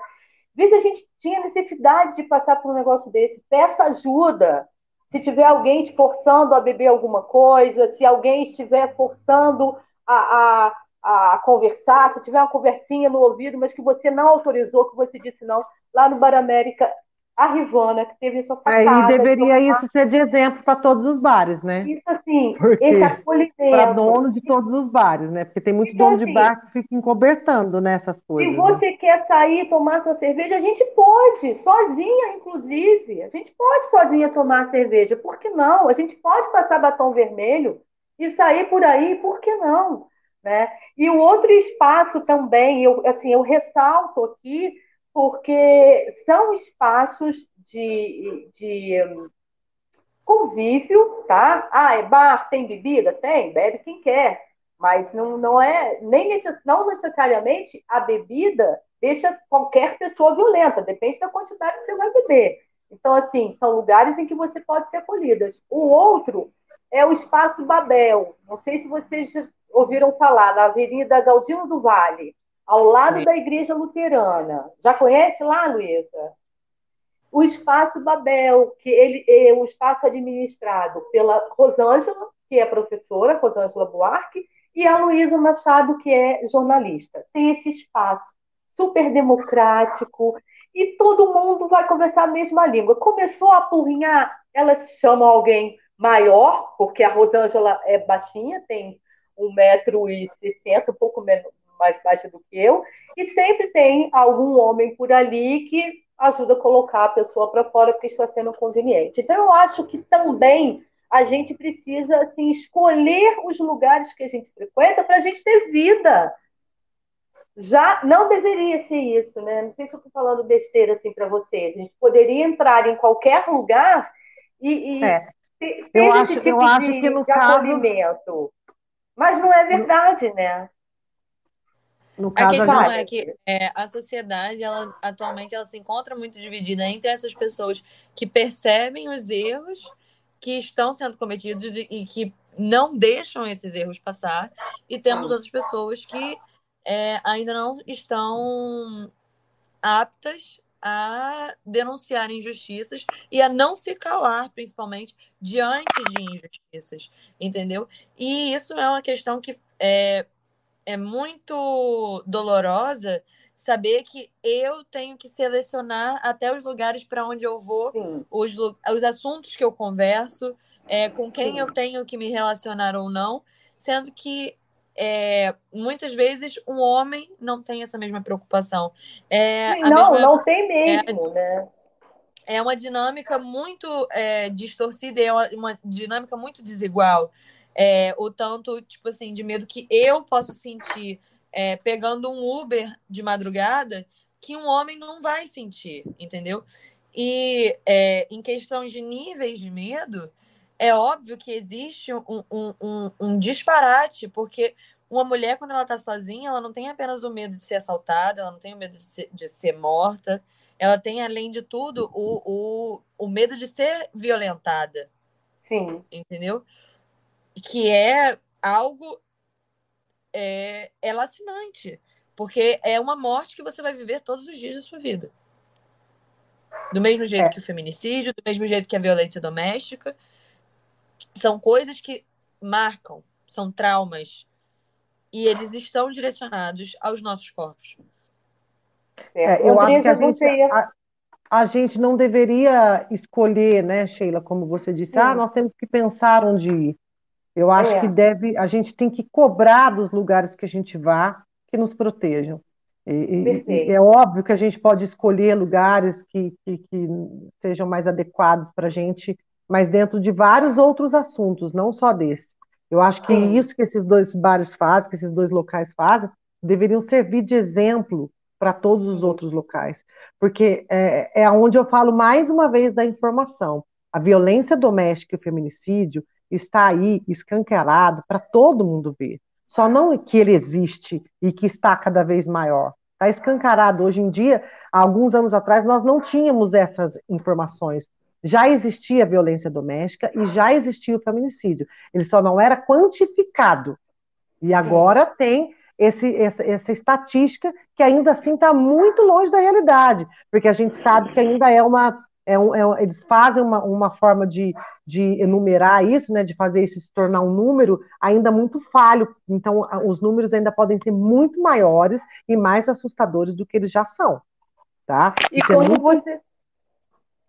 [0.55, 3.43] Vê se a gente tinha necessidade de passar por um negócio desse.
[3.49, 4.65] Peça ajuda.
[5.09, 9.75] Se tiver alguém te forçando a beber alguma coisa, se alguém estiver forçando
[10.07, 10.71] a,
[11.03, 14.95] a, a conversar, se tiver uma conversinha no ouvido, mas que você não autorizou, que
[14.95, 15.61] você disse não,
[15.93, 16.89] lá no Bar América
[17.35, 19.07] a Rivana, que teve essa sacada.
[19.07, 21.83] Aí deveria isso ser de exemplo para todos os bares, né?
[21.87, 23.53] Isso assim, Porque esse acolhimento.
[23.57, 25.43] Para dono de todos os bares, né?
[25.43, 28.51] Porque tem muito então, dono assim, de bar que fica encobertando nessas coisas.
[28.51, 28.97] Se você né?
[28.97, 33.23] quer sair tomar sua cerveja, a gente pode, sozinha, inclusive.
[33.23, 35.89] A gente pode sozinha tomar cerveja, por que não?
[35.89, 37.81] A gente pode passar batom vermelho
[38.19, 40.05] e sair por aí, por que não?
[40.43, 40.67] Né?
[40.95, 44.73] E o outro espaço também, eu, assim, eu ressalto aqui
[45.13, 48.97] porque são espaços de, de
[50.25, 51.69] convívio, tá?
[51.71, 53.13] Ah, é bar, tem bebida?
[53.13, 54.41] Tem, bebe quem quer.
[54.79, 61.19] Mas não, não é, nem necess, não necessariamente a bebida deixa qualquer pessoa violenta, depende
[61.19, 62.59] da quantidade que você vai beber.
[62.91, 65.47] Então, assim, são lugares em que você pode ser acolhida.
[65.69, 66.51] O outro
[66.91, 68.37] é o Espaço Babel.
[68.47, 69.33] Não sei se vocês
[69.69, 72.35] ouviram falar, na Avenida Galdino do Vale
[72.65, 73.25] ao lado Sim.
[73.25, 74.69] da Igreja Luterana.
[74.83, 76.33] Já conhece lá, Luísa?
[77.31, 83.85] O Espaço Babel, que ele é um espaço administrado pela Rosângela, que é professora, Rosângela
[83.85, 87.25] Buarque, e a Luísa Machado, que é jornalista.
[87.33, 88.33] Tem esse espaço
[88.73, 90.35] super democrático
[90.73, 92.95] e todo mundo vai conversar a mesma língua.
[92.95, 98.99] Começou a apurrinhar, elas chamam alguém maior, porque a Rosângela é baixinha, tem
[99.37, 102.83] 1,60m, um pouco menos, mais baixa do que eu,
[103.17, 107.93] e sempre tem algum homem por ali que ajuda a colocar a pessoa para fora
[107.93, 109.21] porque está sendo conveniente.
[109.21, 114.49] Então, eu acho que também a gente precisa assim, escolher os lugares que a gente
[114.51, 116.33] frequenta para a gente ter vida.
[117.55, 119.61] Já não deveria ser isso, né?
[119.61, 121.75] Não sei se eu estou falando besteira assim para vocês.
[121.75, 124.11] A gente poderia entrar em qualquer lugar
[124.59, 125.27] e, e é.
[125.59, 127.47] ter, eu esse acho, tipo eu de, acho que no de caso...
[129.15, 130.67] Mas não é verdade, né?
[132.17, 136.15] No caso, a questão a é que é, a sociedade, ela atualmente, ela se encontra
[136.15, 137.83] muito dividida entre essas pessoas
[138.15, 139.91] que percebem os erros
[140.39, 144.51] que estão sendo cometidos e, e que não deixam esses erros passar,
[144.87, 146.37] e temos outras pessoas que
[146.85, 149.11] é, ainda não estão
[149.81, 157.09] aptas a denunciar injustiças e a não se calar, principalmente, diante de injustiças,
[157.39, 157.87] entendeu?
[158.17, 160.25] E isso é uma questão que é,
[160.85, 163.23] é muito dolorosa
[163.55, 169.03] saber que eu tenho que selecionar até os lugares para onde eu vou, os, os
[169.03, 170.55] assuntos que eu converso,
[170.87, 171.59] é, com quem Sim.
[171.59, 173.41] eu tenho que me relacionar ou não,
[173.75, 174.57] sendo que
[174.95, 178.91] é, muitas vezes um homem não tem essa mesma preocupação.
[179.29, 181.67] É, Sim, não, mesma, não tem mesmo, é, né?
[182.45, 187.31] É uma dinâmica muito é, distorcida, é uma, uma dinâmica muito desigual.
[187.75, 191.19] É, o tanto, tipo assim, de medo que eu posso sentir
[191.51, 194.05] é, pegando um Uber de madrugada
[194.39, 196.63] que um homem não vai sentir, entendeu?
[197.15, 200.29] E é, em questão de níveis de medo,
[200.77, 204.75] é óbvio que existe um, um, um, um disparate, porque
[205.09, 208.41] uma mulher, quando ela está sozinha, ela não tem apenas o medo de ser assaltada,
[208.41, 210.43] ela não tem o medo de ser, de ser morta,
[210.77, 215.09] ela tem, além de tudo, o, o, o medo de ser violentada.
[215.63, 216.03] Sim.
[216.11, 216.65] Entendeu?
[217.61, 219.21] Que é algo
[220.33, 221.99] é, é lacinante,
[222.35, 225.31] porque é uma morte que você vai viver todos os dias da sua vida.
[226.91, 227.49] Do mesmo jeito é.
[227.49, 230.15] que o feminicídio, do mesmo jeito que a violência doméstica.
[231.35, 232.25] São coisas que
[232.59, 234.47] marcam, são traumas.
[235.31, 237.97] E eles estão direcionados aos nossos corpos.
[239.33, 240.91] É, eu acho que a gente, a,
[241.49, 246.43] a gente, não deveria escolher, né, Sheila, como você disse, ah, nós temos que pensar
[246.43, 246.97] onde ir.
[247.55, 248.01] Eu acho é.
[248.01, 251.93] que deve, a gente tem que cobrar dos lugares que a gente vá que nos
[251.93, 252.59] protejam.
[253.05, 257.07] E, e, é óbvio que a gente pode escolher lugares que, que, que
[257.59, 259.37] sejam mais adequados para a gente,
[259.67, 262.55] mas dentro de vários outros assuntos, não só desse.
[262.89, 263.57] Eu acho que Sim.
[263.57, 266.29] isso que esses dois bares fazem, que esses dois locais fazem,
[266.61, 270.05] deveriam servir de exemplo para todos os outros locais,
[270.39, 273.83] porque é, é onde eu falo mais uma vez da informação.
[274.11, 276.23] A violência doméstica e o feminicídio
[276.55, 279.39] está aí escancarado para todo mundo ver.
[279.67, 284.03] Só não que ele existe e que está cada vez maior, Está escancarado.
[284.03, 288.07] Hoje em dia, há alguns anos atrás, nós não tínhamos essas informações.
[288.43, 291.87] Já existia violência doméstica e já existia o feminicídio.
[292.13, 293.97] Ele só não era quantificado.
[294.61, 295.31] E agora Sim.
[295.37, 300.73] tem esse, essa, essa estatística que ainda assim está muito longe da realidade, porque a
[300.73, 302.19] gente sabe que ainda é uma.
[302.45, 304.73] É um, é, eles fazem uma, uma forma de,
[305.05, 309.33] de enumerar isso, né, de fazer isso se tornar um número ainda muito falho.
[309.47, 314.03] Então, os números ainda podem ser muito maiores e mais assustadores do que eles já
[314.03, 314.41] são.
[315.05, 315.33] Tá?
[315.51, 316.41] E isso é como é muito, você.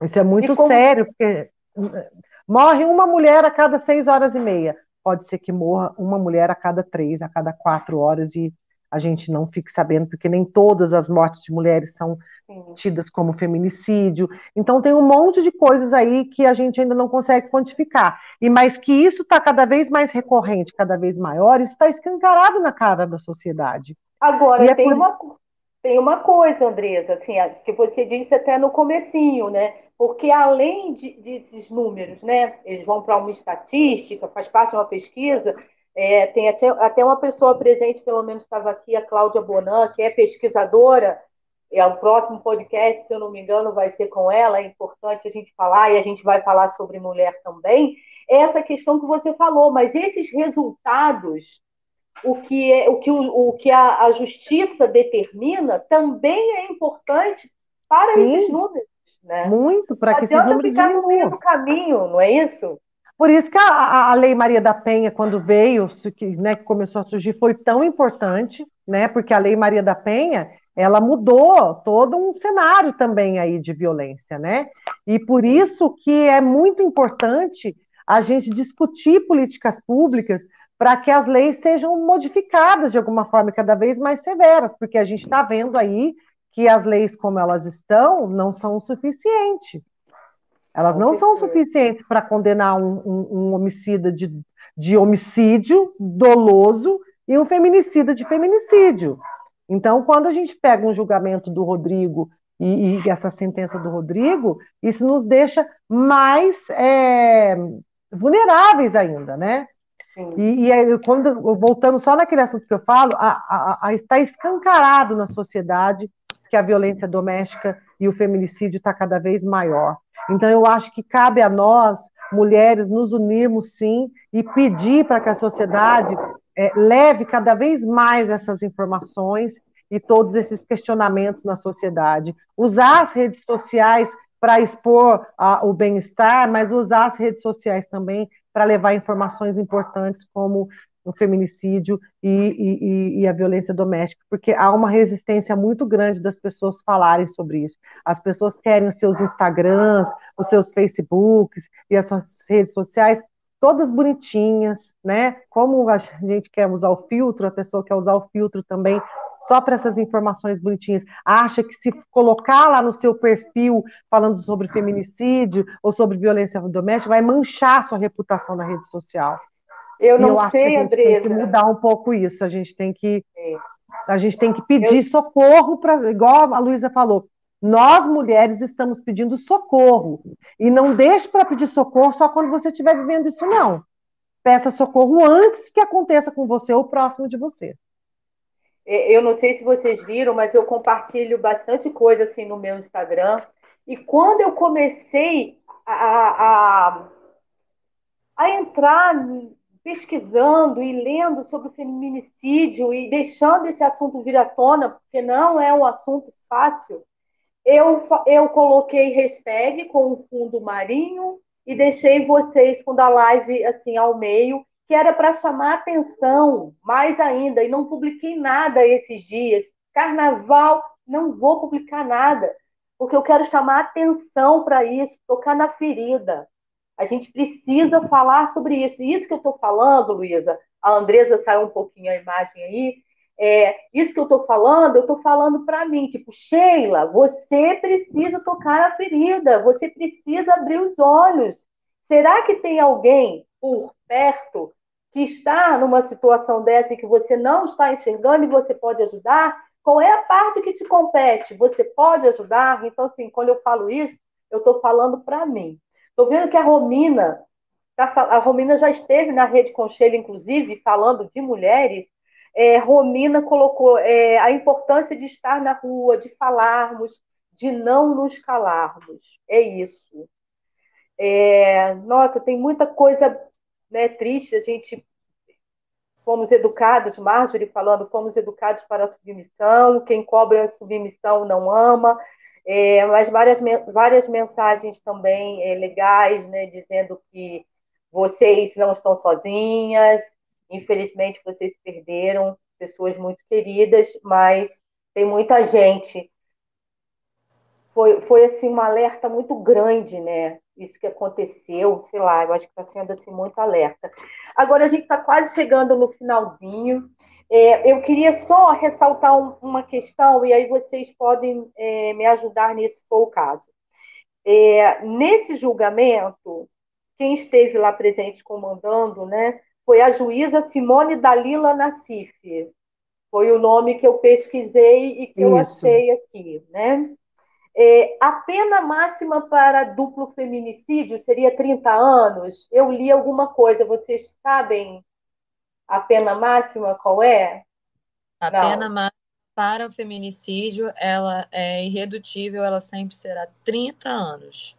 [0.02, 0.68] Isso é muito como...
[0.68, 2.10] sério, porque eh,
[2.46, 6.50] morre uma mulher a cada seis horas e meia pode ser que morra uma mulher
[6.50, 8.52] a cada três, a cada quatro horas, e
[8.90, 12.74] a gente não fique sabendo, porque nem todas as mortes de mulheres são Sim.
[12.74, 14.28] tidas como feminicídio.
[14.54, 18.20] Então tem um monte de coisas aí que a gente ainda não consegue quantificar.
[18.40, 22.60] E mas que isso está cada vez mais recorrente, cada vez maior, isso está escancarado
[22.60, 23.96] na cara da sociedade.
[24.20, 24.94] Agora é tem por...
[24.94, 25.18] uma
[25.82, 29.74] tem uma coisa, Andresa, assim, que você disse até no comecinho, né?
[29.96, 34.84] porque além de, desses números, né, eles vão para uma estatística, faz parte de uma
[34.84, 35.54] pesquisa,
[35.94, 40.02] é, tem até, até, uma pessoa presente, pelo menos estava aqui, a Cláudia Bonan, que
[40.02, 41.20] é pesquisadora,
[41.72, 45.28] é o próximo podcast, se eu não me engano, vai ser com ela, é importante
[45.28, 47.96] a gente falar, e a gente vai falar sobre mulher também,
[48.28, 51.60] é essa questão que você falou, mas esses resultados,
[52.24, 57.50] o que, é, o que, o, o que a, a justiça determina, também é importante
[57.88, 58.36] para Sim.
[58.36, 58.88] esses números.
[59.22, 59.46] Né?
[59.46, 62.78] Muito, para que esses números ficar no meio do caminho, não é isso?
[63.16, 67.00] Por isso que a, a, Lei Maria da Penha, quando veio, que, né, que começou
[67.00, 69.06] a surgir, foi tão importante, né?
[69.06, 74.38] Porque a Lei Maria da Penha, ela mudou todo um cenário também aí de violência,
[74.38, 74.66] né?
[75.06, 80.42] E por isso que é muito importante a gente discutir políticas públicas
[80.76, 85.04] para que as leis sejam modificadas de alguma forma cada vez mais severas, porque a
[85.04, 86.14] gente está vendo aí
[86.52, 89.82] que as leis como elas estão não são o suficiente.
[90.74, 94.30] Elas não são suficientes para condenar um, um, um homicida de,
[94.76, 99.18] de homicídio doloso e um feminicida de feminicídio.
[99.68, 104.58] Então, quando a gente pega um julgamento do Rodrigo e, e essa sentença do Rodrigo,
[104.82, 107.56] isso nos deixa mais é,
[108.12, 109.66] vulneráveis ainda, né?
[110.36, 115.16] E, e quando, voltando só naquele assunto que eu falo, a, a, a, está escancarado
[115.16, 116.08] na sociedade
[116.48, 119.96] que a violência doméstica e o feminicídio está cada vez maior.
[120.30, 122.00] Então, eu acho que cabe a nós,
[122.32, 126.16] mulheres, nos unirmos sim e pedir para que a sociedade
[126.56, 129.54] é, leve cada vez mais essas informações
[129.90, 132.34] e todos esses questionamentos na sociedade.
[132.56, 134.10] Usar as redes sociais
[134.40, 140.26] para expor a, o bem-estar, mas usar as redes sociais também para levar informações importantes
[140.32, 140.68] como
[141.04, 146.36] o feminicídio e, e, e, a violência doméstica, porque há uma resistência muito grande das
[146.36, 147.78] pessoas falarem sobre isso.
[148.04, 153.22] As pessoas querem os seus Instagrams, os seus Facebooks e as suas redes sociais
[153.60, 155.36] todas bonitinhas, né?
[155.48, 159.00] Como a gente quer usar o filtro, a pessoa quer usar o filtro também
[159.48, 161.02] só para essas informações bonitinhas.
[161.24, 167.08] Acha que se colocar lá no seu perfil falando sobre feminicídio ou sobre violência doméstica
[167.08, 169.40] vai manchar sua reputação na rede social.
[170.00, 171.20] Eu não eu sei, Andresa.
[171.20, 172.44] Tem que mudar um pouco isso.
[172.44, 173.56] A gente tem que, é.
[174.08, 175.02] a gente tem que pedir eu...
[175.02, 177.28] socorro para, igual a Luísa falou.
[177.60, 180.22] Nós mulheres estamos pedindo socorro
[180.60, 183.82] e não deixe para pedir socorro só quando você estiver vivendo isso não.
[184.42, 187.74] Peça socorro antes que aconteça com você ou próximo de você.
[188.84, 192.78] É, eu não sei se vocês viram, mas eu compartilho bastante coisa assim no meu
[192.78, 193.40] Instagram.
[193.86, 197.08] E quando eu comecei a, a,
[198.36, 199.14] a entrar
[199.84, 205.60] pesquisando e lendo sobre o feminicídio e deixando esse assunto vir à tona, porque não
[205.60, 207.04] é um assunto fácil,
[207.64, 213.96] eu, eu coloquei hashtag com o fundo marinho e deixei vocês com a live assim
[213.96, 219.64] ao meio, que era para chamar atenção mais ainda, e não publiquei nada esses dias.
[219.94, 222.54] Carnaval, não vou publicar nada,
[222.98, 226.46] porque eu quero chamar atenção para isso, tocar na ferida.
[226.96, 229.02] A gente precisa falar sobre isso.
[229.02, 232.94] Isso que eu estou falando, Luísa, a Andresa saiu um pouquinho a imagem aí.
[233.38, 238.38] É, isso que eu estou falando, eu estou falando para mim, tipo, Sheila, você precisa
[238.40, 241.66] tocar a ferida, você precisa abrir os olhos.
[242.04, 244.72] Será que tem alguém por perto
[245.12, 249.56] que está numa situação dessa e que você não está enxergando e você pode ajudar?
[249.82, 251.54] Qual é a parte que te compete?
[251.54, 252.84] Você pode ajudar?
[252.84, 254.16] Então, assim, quando eu falo isso,
[254.50, 255.78] eu estou falando para mim.
[256.14, 257.44] Estou vendo que a Romina,
[257.96, 262.06] tá a Romina já esteve na Rede Conselho, inclusive, falando de mulheres,
[262.54, 267.20] é, Romina colocou é, a importância de estar na rua, de falarmos,
[267.52, 269.40] de não nos calarmos.
[269.48, 270.28] É isso.
[271.18, 273.36] É, nossa, tem muita coisa
[273.90, 274.54] né, triste.
[274.54, 275.04] A gente
[276.24, 280.04] fomos educados, Marjorie falando, fomos educados para a submissão.
[280.04, 282.16] Quem cobra a submissão não ama.
[282.66, 283.60] É, mas várias,
[283.92, 287.66] várias mensagens também é, legais, né, dizendo que
[288.10, 290.22] vocês não estão sozinhas,
[290.70, 296.30] infelizmente vocês perderam pessoas muito queridas, mas tem muita gente.
[297.92, 300.58] Foi, foi assim um alerta muito grande, né?
[300.76, 304.10] Isso que aconteceu, sei lá, eu acho que está sendo assim muito alerta.
[304.56, 307.08] Agora a gente está quase chegando no finalzinho.
[307.50, 312.74] É, eu queria só ressaltar um, uma questão, e aí vocês podem é, me ajudar
[312.74, 313.70] nisso, se for o caso.
[314.44, 316.68] É, nesse julgamento,
[317.16, 322.32] quem esteve lá presente comandando né, foi a juíza Simone Dalila Nassif.
[323.30, 325.50] Foi o nome que eu pesquisei e que Isso.
[325.50, 326.64] eu achei aqui.
[326.70, 327.14] Né?
[327.76, 332.68] É, a pena máxima para duplo feminicídio seria 30 anos?
[332.70, 335.04] Eu li alguma coisa, vocês sabem
[335.86, 337.62] a pena máxima qual é?
[338.40, 338.60] A Não.
[338.60, 339.24] pena máxima
[339.54, 344.76] para o feminicídio, ela é irredutível, ela sempre será 30 anos.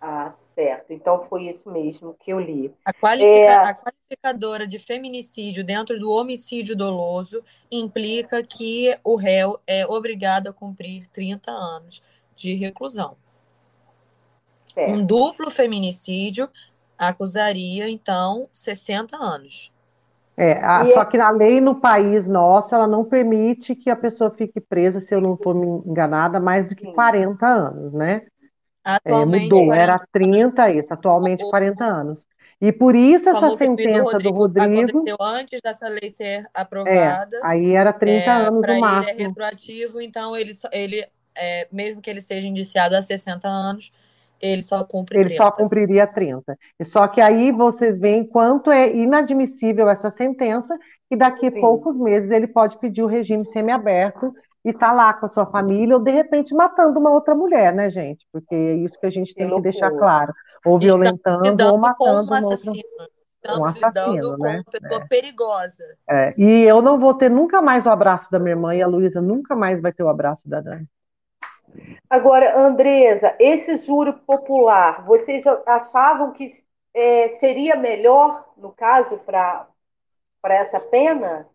[0.00, 0.92] Ah, certo.
[0.92, 2.72] Então foi isso mesmo que eu li.
[2.84, 3.30] A, qualifica...
[3.30, 3.54] é...
[3.54, 10.52] a qualificadora de feminicídio dentro do homicídio doloso implica que o réu é obrigado a
[10.52, 12.02] cumprir 30 anos
[12.36, 13.16] de reclusão.
[14.74, 14.92] Certo.
[14.92, 16.50] Um duplo feminicídio
[16.98, 19.72] acusaria, então, 60 anos.
[20.36, 23.96] É, a, só é que a lei no país nosso, ela não permite que a
[23.96, 28.22] pessoa fique presa, se eu não estou me enganada, mais do que 40 anos, né?
[29.04, 32.26] É, mudou, era 30 isso, atualmente 40 anos.
[32.60, 37.36] E por isso essa sentença do Rodrigo, do Rodrigo antes dessa lei ser aprovada.
[37.36, 39.10] É, aí era 30 é, anos no máximo.
[39.10, 43.92] Ele é retroativo, então ele, ele é, mesmo que ele seja indiciado há 60 anos,
[44.40, 45.42] ele só cumpre ele 30.
[45.42, 46.58] Ele só cumpriria 30.
[46.84, 50.78] Só que aí vocês veem quanto é inadmissível essa sentença,
[51.10, 55.26] e daqui a poucos meses ele pode pedir o regime semiaberto e tá lá com
[55.26, 58.26] a sua família, ou de repente matando uma outra mulher, né, gente?
[58.32, 60.32] Porque é isso que a gente tem que, que deixar claro.
[60.64, 64.62] Ou violentando ou matando um uma outra um assassino, né?
[64.62, 65.06] uma pessoa é.
[65.06, 65.84] perigosa.
[66.08, 66.34] É.
[66.38, 69.20] E eu não vou ter nunca mais o abraço da minha irmã, e a Luísa
[69.20, 70.88] nunca mais vai ter o abraço da Dani.
[72.08, 76.50] Agora, Andresa, esse júri popular, vocês achavam que
[76.94, 79.66] é, seria melhor, no caso, para
[80.44, 81.46] essa pena?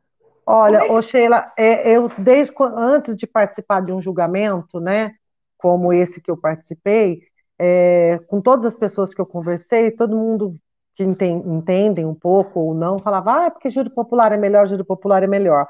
[0.45, 5.13] Olha, é ô Sheila, é, eu desde antes de participar de um julgamento, né,
[5.57, 7.21] como esse que eu participei,
[7.57, 10.55] é, com todas as pessoas que eu conversei, todo mundo
[10.95, 14.83] que entende, entendem um pouco ou não, falava, ah, porque júri popular é melhor, júri
[14.83, 15.67] popular é melhor.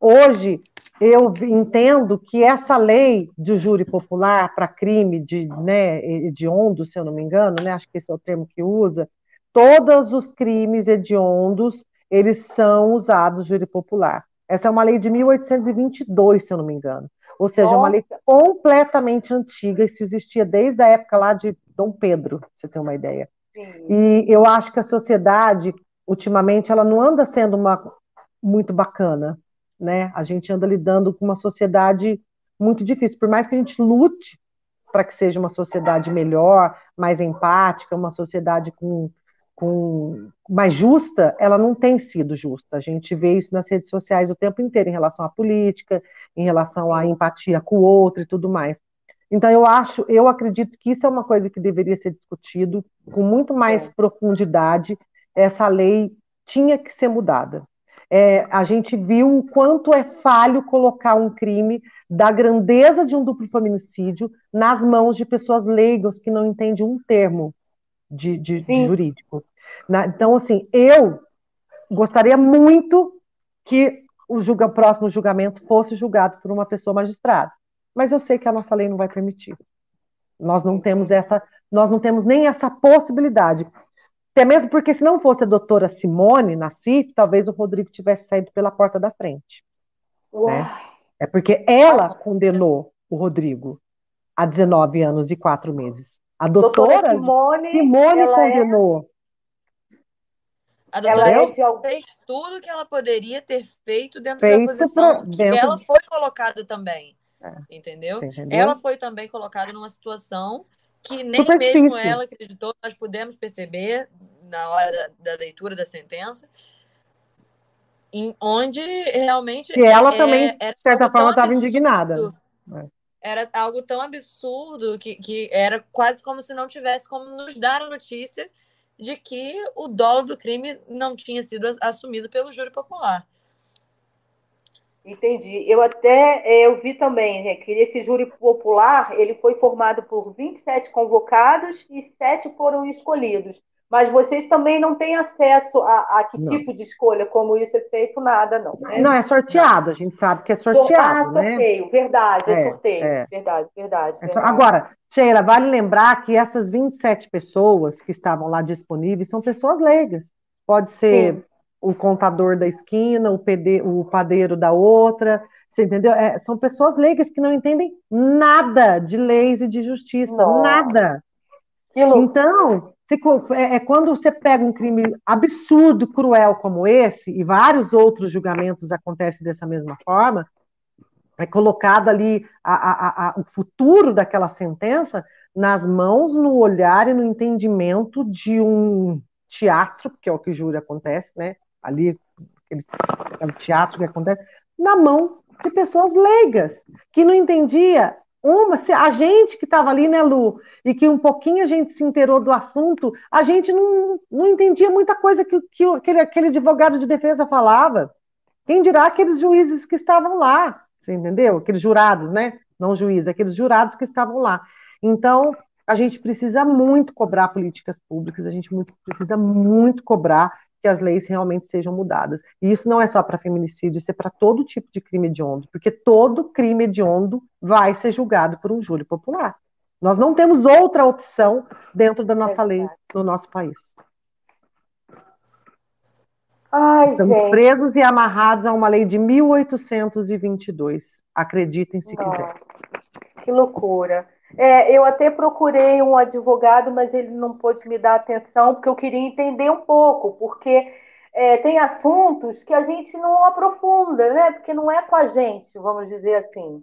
[0.00, 0.60] Hoje,
[1.00, 7.04] eu entendo que essa lei de júri popular para crime de, né, hediondos, se eu
[7.04, 9.08] não me engano, né, acho que esse é o termo que usa,
[9.52, 14.24] todos os crimes hediondos, eles são usados júri popular.
[14.48, 17.08] Essa é uma lei de 1822, se eu não me engano.
[17.38, 17.74] Ou seja, Nossa.
[17.74, 22.48] é uma lei completamente antiga, isso existia desde a época lá de Dom Pedro, pra
[22.54, 23.28] você ter uma ideia.
[23.54, 23.86] Sim.
[23.88, 25.72] E eu acho que a sociedade,
[26.06, 27.80] ultimamente, ela não anda sendo uma
[28.42, 29.38] muito bacana
[29.78, 30.10] né?
[30.14, 32.20] A gente anda lidando com uma sociedade
[32.58, 34.38] muito difícil, por mais que a gente lute
[34.90, 39.10] para que seja uma sociedade melhor, mais empática, uma sociedade com,
[39.54, 42.76] com mais justa, ela não tem sido justa.
[42.76, 46.02] A gente vê isso nas redes sociais o tempo inteiro em relação à política,
[46.36, 48.80] em relação à empatia com o outro e tudo mais.
[49.30, 53.22] Então eu acho, eu acredito que isso é uma coisa que deveria ser discutido com
[53.22, 54.98] muito mais profundidade.
[55.34, 56.16] Essa lei
[56.46, 57.62] tinha que ser mudada
[58.10, 63.22] é, a gente viu o quanto é falho colocar um crime da grandeza de um
[63.22, 67.54] duplo feminicídio nas mãos de pessoas leigas que não entendem um termo
[68.10, 69.44] de, de, de jurídico.
[69.88, 71.20] Na, então, assim, eu
[71.90, 73.20] gostaria muito
[73.64, 77.52] que o julga, próximo julgamento fosse julgado por uma pessoa magistrada,
[77.94, 79.56] mas eu sei que a nossa lei não vai permitir.
[80.40, 83.66] Nós não temos essa, nós não temos nem essa possibilidade.
[84.38, 88.28] Até mesmo porque se não fosse a doutora Simone na CIF, talvez o Rodrigo tivesse
[88.28, 89.64] saído pela porta da frente.
[90.32, 90.64] Né?
[91.18, 93.82] É porque ela condenou o Rodrigo
[94.36, 96.20] a 19 anos e 4 meses.
[96.38, 99.10] A doutora, doutora Simone, Simone é condenou.
[99.92, 99.96] É...
[100.92, 105.14] A doutora ela é fez tudo que ela poderia ter feito dentro feito da posição
[105.14, 105.52] pra, dentro...
[105.52, 107.18] que ela foi colocada também.
[107.40, 108.22] É, entendeu?
[108.22, 108.56] entendeu?
[108.56, 110.64] Ela foi também colocada numa situação
[111.08, 112.10] que nem Super mesmo difícil.
[112.10, 114.08] ela acreditou, nós pudemos perceber
[114.46, 116.48] na hora da, da leitura da sentença.
[118.12, 119.72] em, onde realmente.
[119.72, 122.34] Que ela é, também, é, de certa forma, estava indignada.
[122.74, 122.86] É.
[123.20, 127.82] Era algo tão absurdo que, que era quase como se não tivesse como nos dar
[127.82, 128.48] a notícia
[128.98, 133.26] de que o dolo do crime não tinha sido assumido pelo júri popular.
[135.10, 135.64] Entendi.
[135.66, 140.34] Eu até é, eu vi também né, que esse júri popular ele foi formado por
[140.34, 143.60] 27 convocados e sete foram escolhidos.
[143.90, 146.50] Mas vocês também não têm acesso a, a que não.
[146.50, 148.76] tipo de escolha, como isso é feito, nada, não.
[148.80, 148.98] Né?
[148.98, 151.30] Não, é sorteado, a gente sabe que é sorteado.
[151.30, 151.50] Ah, né?
[151.52, 153.04] sorteio, verdade, é, é sorteio.
[153.04, 153.26] É.
[153.30, 154.46] Verdade, verdade, é verdade.
[154.46, 160.30] Agora, Sheila, vale lembrar que essas 27 pessoas que estavam lá disponíveis são pessoas leigas.
[160.66, 161.44] Pode ser Sim.
[161.80, 166.12] O contador da esquina, o, pede, o padeiro da outra, você entendeu?
[166.12, 170.62] É, são pessoas leigas que não entendem nada de leis e de justiça, Nossa.
[170.62, 171.24] nada.
[172.18, 172.92] Então,
[173.54, 178.92] é, é quando você pega um crime absurdo, cruel como esse, e vários outros julgamentos
[178.92, 180.46] acontecem dessa mesma forma,
[181.38, 185.24] é colocado ali a, a, a, o futuro daquela sentença
[185.54, 190.76] nas mãos, no olhar e no entendimento de um teatro, que é o que júri
[190.76, 191.56] acontece, né?
[191.88, 192.18] Ali,
[192.66, 194.42] aquele, aquele teatro que acontece,
[194.78, 200.06] na mão de pessoas leigas, que não entendia uma, se a gente que estava ali,
[200.06, 204.20] né, Lu, e que um pouquinho a gente se inteirou do assunto, a gente não,
[204.30, 208.12] não entendia muita coisa que, que aquele, aquele advogado de defesa falava.
[208.64, 211.56] Quem dirá aqueles juízes que estavam lá, você entendeu?
[211.56, 212.58] Aqueles jurados, né?
[212.78, 214.62] Não juízes, aqueles jurados que estavam lá.
[215.02, 215.52] Então,
[215.86, 221.00] a gente precisa muito cobrar políticas públicas, a gente muito, precisa muito cobrar que as
[221.00, 222.42] leis realmente sejam mudadas.
[222.62, 225.68] E isso não é só para feminicídio, isso é para todo tipo de crime hediondo,
[225.72, 229.56] porque todo crime hediondo vai ser julgado por um júri popular.
[230.00, 233.96] Nós não temos outra opção dentro da nossa é lei no nosso país.
[236.70, 237.50] Ai, Estamos gente.
[237.50, 241.24] presos e amarrados a uma lei de 1822.
[241.34, 242.54] Acreditem se Nossa, quiser.
[243.42, 244.28] Que loucura.
[244.56, 248.96] É, eu até procurei um advogado, mas ele não pôde me dar atenção, porque eu
[248.96, 250.92] queria entender um pouco, porque
[251.34, 254.52] é, tem assuntos que a gente não aprofunda, né?
[254.52, 256.82] Porque não é com a gente, vamos dizer assim.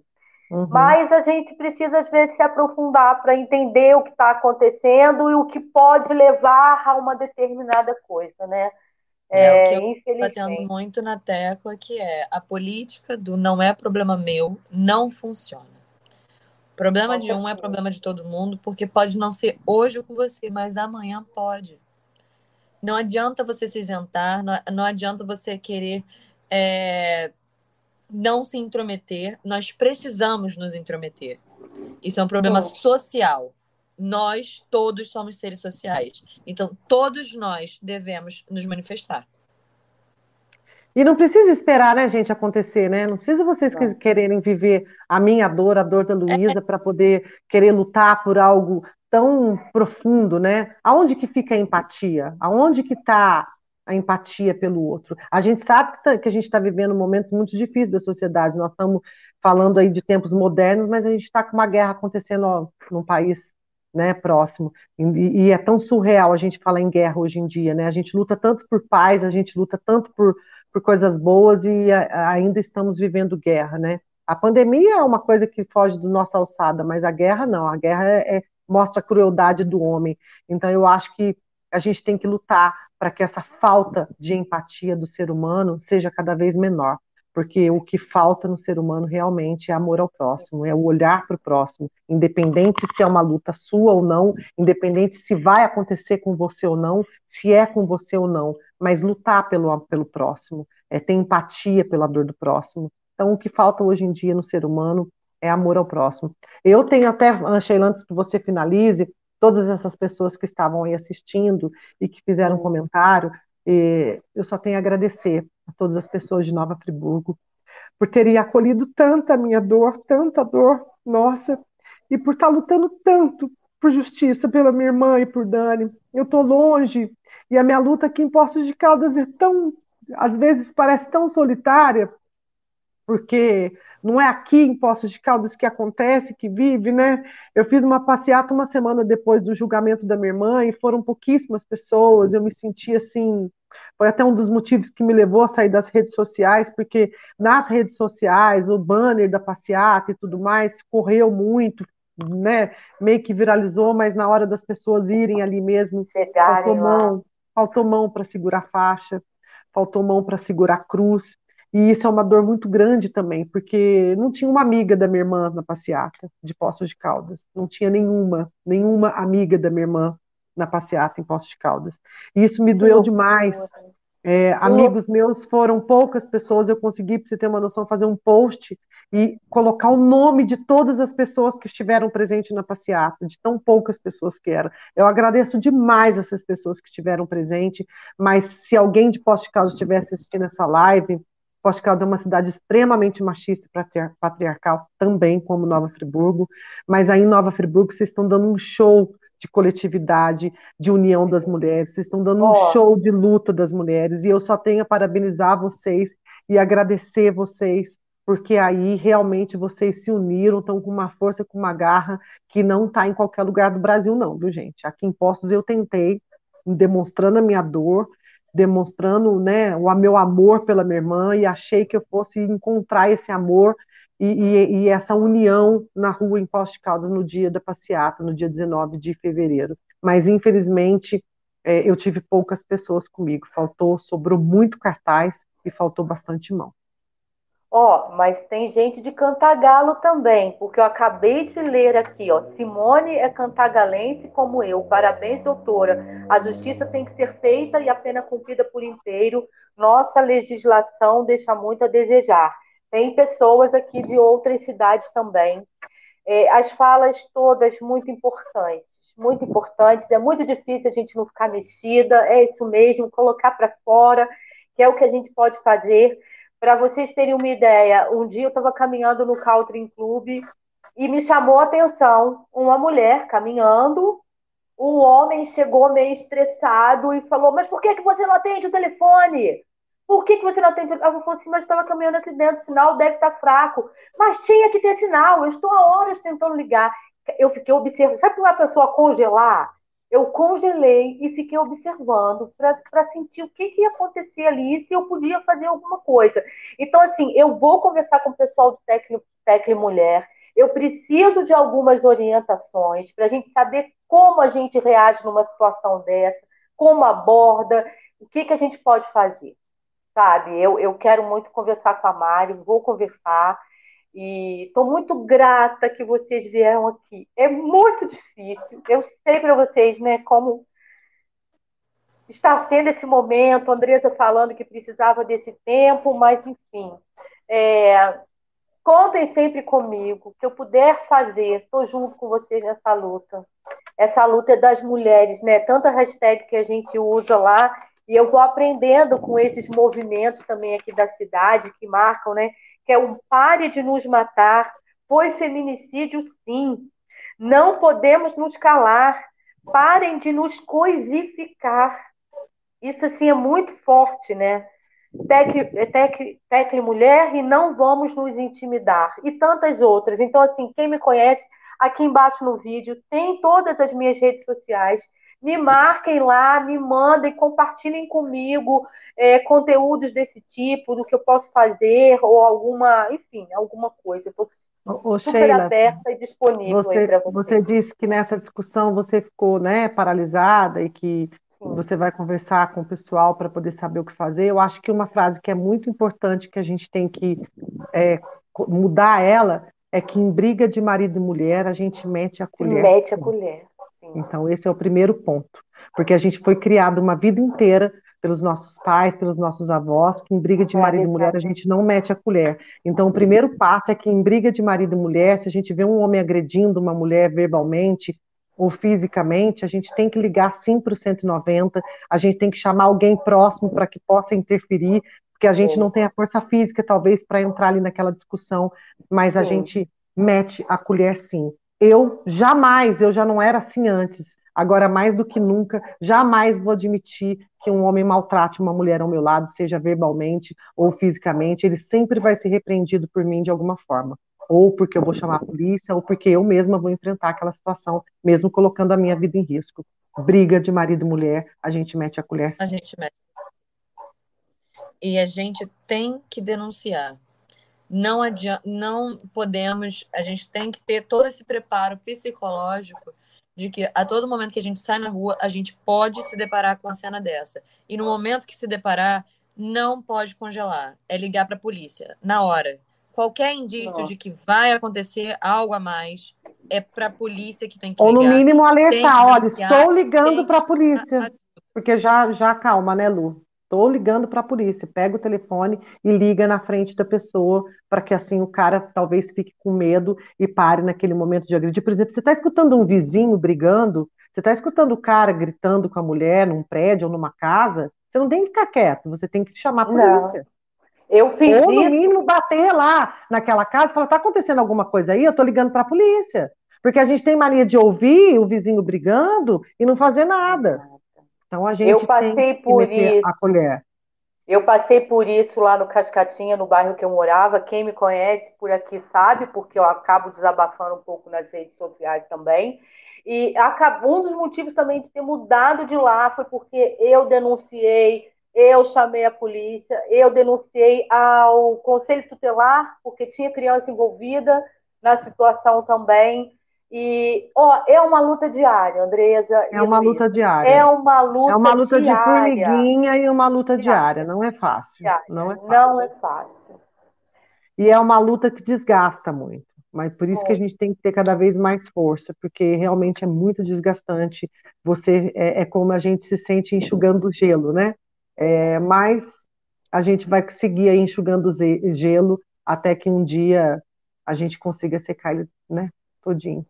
[0.51, 0.67] Uhum.
[0.69, 5.35] Mas a gente precisa, às vezes, se aprofundar para entender o que está acontecendo e
[5.35, 8.69] o que pode levar a uma determinada coisa, né?
[9.29, 13.61] É, é o que eu batendo muito na tecla, que é a política do não
[13.61, 15.65] é problema meu, não funciona.
[16.75, 20.49] Problema de um é problema de todo mundo, porque pode não ser hoje com você,
[20.49, 21.79] mas amanhã pode.
[22.81, 26.03] Não adianta você se isentar, não, não adianta você querer
[26.51, 27.31] é,
[28.11, 29.39] não se intrometer.
[29.43, 31.39] Nós precisamos nos intrometer.
[32.03, 32.75] Isso é um problema Bom.
[32.75, 33.53] social.
[33.97, 36.23] Nós todos somos seres sociais.
[36.45, 39.25] Então, todos nós devemos nos manifestar.
[40.95, 43.05] E não precisa esperar, né, gente, acontecer, né?
[43.05, 43.93] Não precisa vocês não.
[43.95, 48.81] quererem viver a minha dor, a dor da Luísa, para poder querer lutar por algo
[49.09, 50.73] tão profundo, né?
[50.81, 52.35] Aonde que fica a empatia?
[52.39, 53.45] Aonde que está
[53.85, 55.17] a empatia pelo outro?
[55.29, 58.57] A gente sabe que tá, a gente está vivendo momentos muito difíceis da sociedade.
[58.57, 59.01] Nós estamos
[59.43, 63.03] falando aí de tempos modernos, mas a gente está com uma guerra acontecendo ó, num
[63.03, 63.53] país
[63.93, 64.73] né, próximo.
[64.97, 65.03] E,
[65.45, 67.85] e, é tão surreal a gente falar em guerra hoje em dia, né?
[67.85, 70.35] A gente luta tanto por paz, a gente luta tanto por
[70.75, 74.01] por coisas boas e a, ainda estamos vivendo guerra, né?
[74.27, 77.65] A pandemia é uma coisa que foge do nossa alçada, mas a guerra não.
[77.65, 80.17] A guerra é, é, mostra a crueldade do homem.
[80.49, 81.37] Então eu acho que
[81.71, 86.11] a gente tem que lutar para que essa falta de empatia do ser humano seja
[86.11, 86.97] cada vez menor
[87.35, 91.27] porque o que falta no ser humano realmente é amor ao próximo, é o olhar
[91.27, 96.19] para o próximo, independente se é uma luta sua ou não, independente se vai acontecer
[96.19, 100.65] com você ou não, se é com você ou não, mas lutar pelo, pelo próximo,
[100.89, 102.89] é ter empatia pela dor do próximo.
[103.13, 105.09] Então, o que falta hoje em dia no ser humano
[105.41, 106.33] é amor ao próximo.
[106.63, 111.69] Eu tenho até, Sheila, antes que você finalize, todas essas pessoas que estavam aí assistindo
[111.99, 113.29] e que fizeram um comentário,
[113.65, 117.37] eu só tenho a agradecer a todas as pessoas de Nova Friburgo
[117.97, 121.57] por terem acolhido tanta minha dor, tanta dor nossa,
[122.09, 125.91] e por estar lutando tanto por justiça pela minha irmã e por Dani.
[126.13, 127.11] Eu estou longe
[127.49, 129.73] e a minha luta aqui em Poços de Caldas é tão,
[130.15, 132.11] às vezes parece tão solitária,
[133.05, 137.23] porque não é aqui em Poços de Caldas que acontece, que vive, né?
[137.53, 141.63] Eu fiz uma passeata uma semana depois do julgamento da minha irmã e foram pouquíssimas
[141.63, 142.33] pessoas.
[142.33, 143.49] Eu me senti assim.
[143.97, 147.69] Foi até um dos motivos que me levou a sair das redes sociais, porque nas
[147.69, 151.85] redes sociais, o banner da passeata e tudo mais correu muito,
[152.17, 152.71] né?
[152.99, 157.83] Meio que viralizou, mas na hora das pessoas irem ali mesmo, Chegarem faltou mão, faltou
[157.83, 159.21] mão para segurar a faixa
[159.75, 161.35] faltou mão para segurar a cruz.
[161.73, 165.23] E isso é uma dor muito grande também, porque não tinha uma amiga da minha
[165.23, 167.45] irmã na passeata de Poços de Caldas.
[167.53, 170.17] Não tinha nenhuma, nenhuma amiga da minha irmã
[170.55, 171.99] na passeata em Poços de Caldas.
[172.35, 173.67] E isso me doeu demais.
[174.23, 178.15] É, amigos meus foram poucas pessoas, eu consegui, para você ter uma noção, fazer um
[178.15, 178.75] post
[179.13, 183.59] e colocar o nome de todas as pessoas que estiveram presentes na passeata, de tão
[183.59, 184.71] poucas pessoas que eram.
[184.95, 187.85] Eu agradeço demais essas pessoas que estiveram presentes,
[188.17, 191.21] mas se alguém de Posto de Caldas estiver assistindo essa live,
[191.61, 196.47] Posto de Caldas é uma cidade extremamente machista e patriarcal também, como Nova Friburgo,
[196.87, 201.45] mas aí em Nova Friburgo vocês estão dando um show de coletividade, de união das
[201.45, 202.71] mulheres, vocês estão dando um oh.
[202.71, 206.15] show de luta das mulheres, e eu só tenho a parabenizar vocês
[206.47, 211.73] e agradecer vocês, porque aí realmente vocês se uniram, estão com uma força, com uma
[211.73, 214.85] garra que não está em qualquer lugar do Brasil, não, viu, gente?
[214.85, 216.21] Aqui em Postos eu tentei,
[216.65, 218.07] demonstrando a minha dor,
[218.53, 223.31] demonstrando né, o meu amor pela minha irmã, e achei que eu fosse encontrar esse
[223.31, 223.75] amor
[224.19, 228.33] e, e, e, essa união na rua em Poste Caldas no dia da passeata, no
[228.33, 229.77] dia 19 de fevereiro.
[230.01, 231.23] Mas, infelizmente,
[231.63, 233.47] é, eu tive poucas pessoas comigo.
[233.53, 236.71] Faltou, sobrou muito cartaz e faltou bastante mão.
[237.71, 242.41] Ó, oh, mas tem gente de Cantagalo também, porque eu acabei de ler aqui, ó.
[242.41, 244.81] Simone é cantagalense como eu.
[244.83, 246.25] Parabéns, doutora.
[246.29, 249.45] A justiça tem que ser feita e a pena cumprida por inteiro.
[249.75, 252.55] Nossa legislação deixa muito a desejar.
[252.91, 255.65] Tem pessoas aqui de outras cidades também.
[256.25, 258.87] É, as falas todas muito importantes,
[259.17, 260.09] muito importantes.
[260.09, 264.27] É muito difícil a gente não ficar mexida, é isso mesmo, colocar para fora,
[264.75, 266.17] que é o que a gente pode fazer.
[266.59, 270.41] Para vocês terem uma ideia, um dia eu estava caminhando no Caltrim Club
[270.97, 274.21] e me chamou a atenção uma mulher caminhando.
[274.77, 278.71] Um homem chegou meio estressado e falou: Mas por que, que você não atende o
[278.71, 279.63] telefone?
[280.07, 280.93] Por que, que você não atende?
[280.93, 283.89] Ela falou assim, mas estava caminhando aqui dentro, o sinal deve estar fraco.
[284.17, 286.93] Mas tinha que ter sinal, eu estou há horas tentando ligar.
[287.39, 288.19] Eu fiquei observando.
[288.19, 289.73] Sabe uma pessoa congelar?
[290.11, 294.93] Eu congelei e fiquei observando para sentir o que, que ia acontecer ali e se
[294.93, 296.43] eu podia fazer alguma coisa.
[296.77, 300.29] Então, assim, eu vou conversar com o pessoal do técnico, técnico Mulher.
[300.55, 306.01] Eu preciso de algumas orientações para a gente saber como a gente reage numa situação
[306.03, 306.45] dessa,
[306.77, 307.85] como aborda,
[308.19, 309.57] o que, que a gente pode fazer
[310.15, 310.57] sabe?
[310.59, 313.59] Eu, eu quero muito conversar com a Mari, vou conversar.
[314.13, 317.27] E estou muito grata que vocês vieram aqui.
[317.35, 318.81] É muito difícil.
[318.87, 320.65] Eu sei para vocês, né, como
[322.29, 323.69] está sendo esse momento.
[323.69, 326.97] A Andresa falando que precisava desse tempo, mas enfim.
[327.49, 328.17] É,
[328.81, 330.33] contem sempre comigo.
[330.39, 333.45] Que eu puder fazer, estou junto com vocês nessa luta.
[333.97, 335.59] Essa luta é das mulheres, né?
[335.59, 337.75] Tanta hashtag que a gente usa lá
[338.07, 342.51] e eu vou aprendendo com esses movimentos também aqui da cidade que marcam, né?
[342.85, 344.71] Que é um pare de nos matar,
[345.07, 346.77] foi feminicídio sim.
[347.39, 349.23] Não podemos nos calar.
[349.71, 351.99] Parem de nos coisificar.
[352.81, 354.67] Isso assim é muito forte, né?
[356.49, 359.15] Tecle, mulher e não vamos nos intimidar.
[359.23, 360.19] E tantas outras.
[360.19, 361.43] Então, assim, quem me conhece,
[361.79, 365.01] aqui embaixo no vídeo, tem todas as minhas redes sociais
[365.45, 371.51] me marquem lá, me mandem, compartilhem comigo é, conteúdos desse tipo, do que eu posso
[371.51, 374.31] fazer, ou alguma, enfim, alguma coisa.
[374.31, 374.49] Estou
[375.19, 377.31] super Sheila, aberta e disponível você, para você.
[377.31, 381.29] Você disse que nessa discussão você ficou né, paralisada e que
[381.61, 381.75] Sim.
[381.75, 384.45] você vai conversar com o pessoal para poder saber o que fazer.
[384.45, 387.39] Eu acho que uma frase que é muito importante que a gente tem que
[387.93, 388.19] é,
[388.67, 392.81] mudar ela é que em briga de marido e mulher a gente mete a colher.
[392.81, 393.67] Mete a colher.
[394.13, 395.63] Então, esse é o primeiro ponto.
[395.95, 397.91] Porque a gente foi criado uma vida inteira
[398.21, 401.39] pelos nossos pais, pelos nossos avós, que em briga de é, marido e mulher a
[401.39, 402.57] gente não mete a colher.
[402.83, 405.73] Então, o primeiro passo é que em briga de marido e mulher, se a gente
[405.73, 408.19] vê um homem agredindo uma mulher verbalmente
[408.57, 412.57] ou fisicamente, a gente tem que ligar sim para o 190, a gente tem que
[412.57, 415.03] chamar alguém próximo para que possa interferir,
[415.33, 418.71] porque a gente não tem a força física, talvez, para entrar ali naquela discussão,
[419.07, 421.51] mas a gente mete a colher sim.
[421.79, 426.71] Eu jamais, eu já não era assim antes, agora mais do que nunca, jamais vou
[426.71, 431.77] admitir que um homem maltrate uma mulher ao meu lado, seja verbalmente ou fisicamente, ele
[431.77, 434.17] sempre vai ser repreendido por mim de alguma forma.
[434.47, 438.03] Ou porque eu vou chamar a polícia, ou porque eu mesma vou enfrentar aquela situação,
[438.23, 439.83] mesmo colocando a minha vida em risco.
[440.19, 442.55] Briga de marido e mulher, a gente mete a colher.
[442.59, 443.13] A gente mete.
[445.01, 447.17] E a gente tem que denunciar
[447.89, 453.13] não adianta, não podemos, a gente tem que ter todo esse preparo psicológico
[453.55, 456.35] de que a todo momento que a gente sai na rua, a gente pode se
[456.35, 457.63] deparar com uma cena dessa.
[457.87, 459.25] E no momento que se deparar,
[459.55, 460.97] não pode congelar.
[461.07, 462.79] É ligar para a polícia na hora.
[463.13, 466.35] Qualquer indício de que vai acontecer algo a mais
[466.69, 468.29] é para a polícia que tem que Ou ligar.
[468.29, 471.31] no mínimo alertar, olha, estou ligando para a polícia.
[471.73, 473.44] Porque já, já calma, né, Lu?
[473.65, 474.87] Estou ligando para a polícia.
[474.87, 479.31] Pega o telefone e liga na frente da pessoa para que assim o cara talvez
[479.31, 481.83] fique com medo e pare naquele momento de agredir.
[481.83, 485.99] Por exemplo, você está escutando um vizinho brigando, você está escutando o cara gritando com
[485.99, 489.43] a mulher num prédio ou numa casa, você não tem que ficar quieto, você tem
[489.43, 490.39] que chamar a polícia.
[490.39, 490.55] Não.
[491.09, 491.91] Eu fiz Ou, no isso.
[491.91, 495.23] mínimo, bater lá naquela casa e falar: tá acontecendo alguma coisa aí?
[495.23, 496.51] Eu tô ligando para a polícia.
[496.81, 500.81] Porque a gente tem mania de ouvir o vizinho brigando e não fazer nada.
[501.47, 503.27] Então a gente eu passei tem por isso.
[503.27, 503.85] a colher.
[504.47, 507.59] Eu passei por isso lá no Cascatinha, no bairro que eu morava.
[507.59, 512.27] Quem me conhece por aqui sabe, porque eu acabo desabafando um pouco nas redes sociais
[512.27, 512.79] também.
[513.25, 513.55] E
[514.03, 519.25] um dos motivos também de ter mudado de lá foi porque eu denunciei, eu chamei
[519.25, 524.63] a polícia, eu denunciei ao conselho tutelar, porque tinha criança envolvida
[525.01, 526.55] na situação também.
[526.97, 529.67] E ó, é uma luta diária, Andresa.
[529.69, 530.11] É uma Luiz.
[530.11, 530.69] luta diária.
[530.69, 532.55] É uma luta É uma luta diária.
[532.55, 534.23] de formiguinha e uma luta diária.
[534.23, 534.99] Não é fácil.
[534.99, 535.25] Diária.
[535.27, 535.91] Não é fácil.
[535.91, 536.79] Não é fácil.
[537.77, 539.65] E é uma luta que desgasta muito.
[539.91, 543.25] Mas por isso que a gente tem que ter cada vez mais força, porque realmente
[543.25, 544.49] é muito desgastante.
[544.81, 547.93] Você é, é como a gente se sente enxugando gelo, né?
[548.37, 549.29] É, mas
[549.91, 551.51] a gente vai seguir aí enxugando
[551.93, 553.83] gelo até que um dia
[554.25, 555.89] a gente consiga secar ele, né?
[556.23, 556.65] Todinho.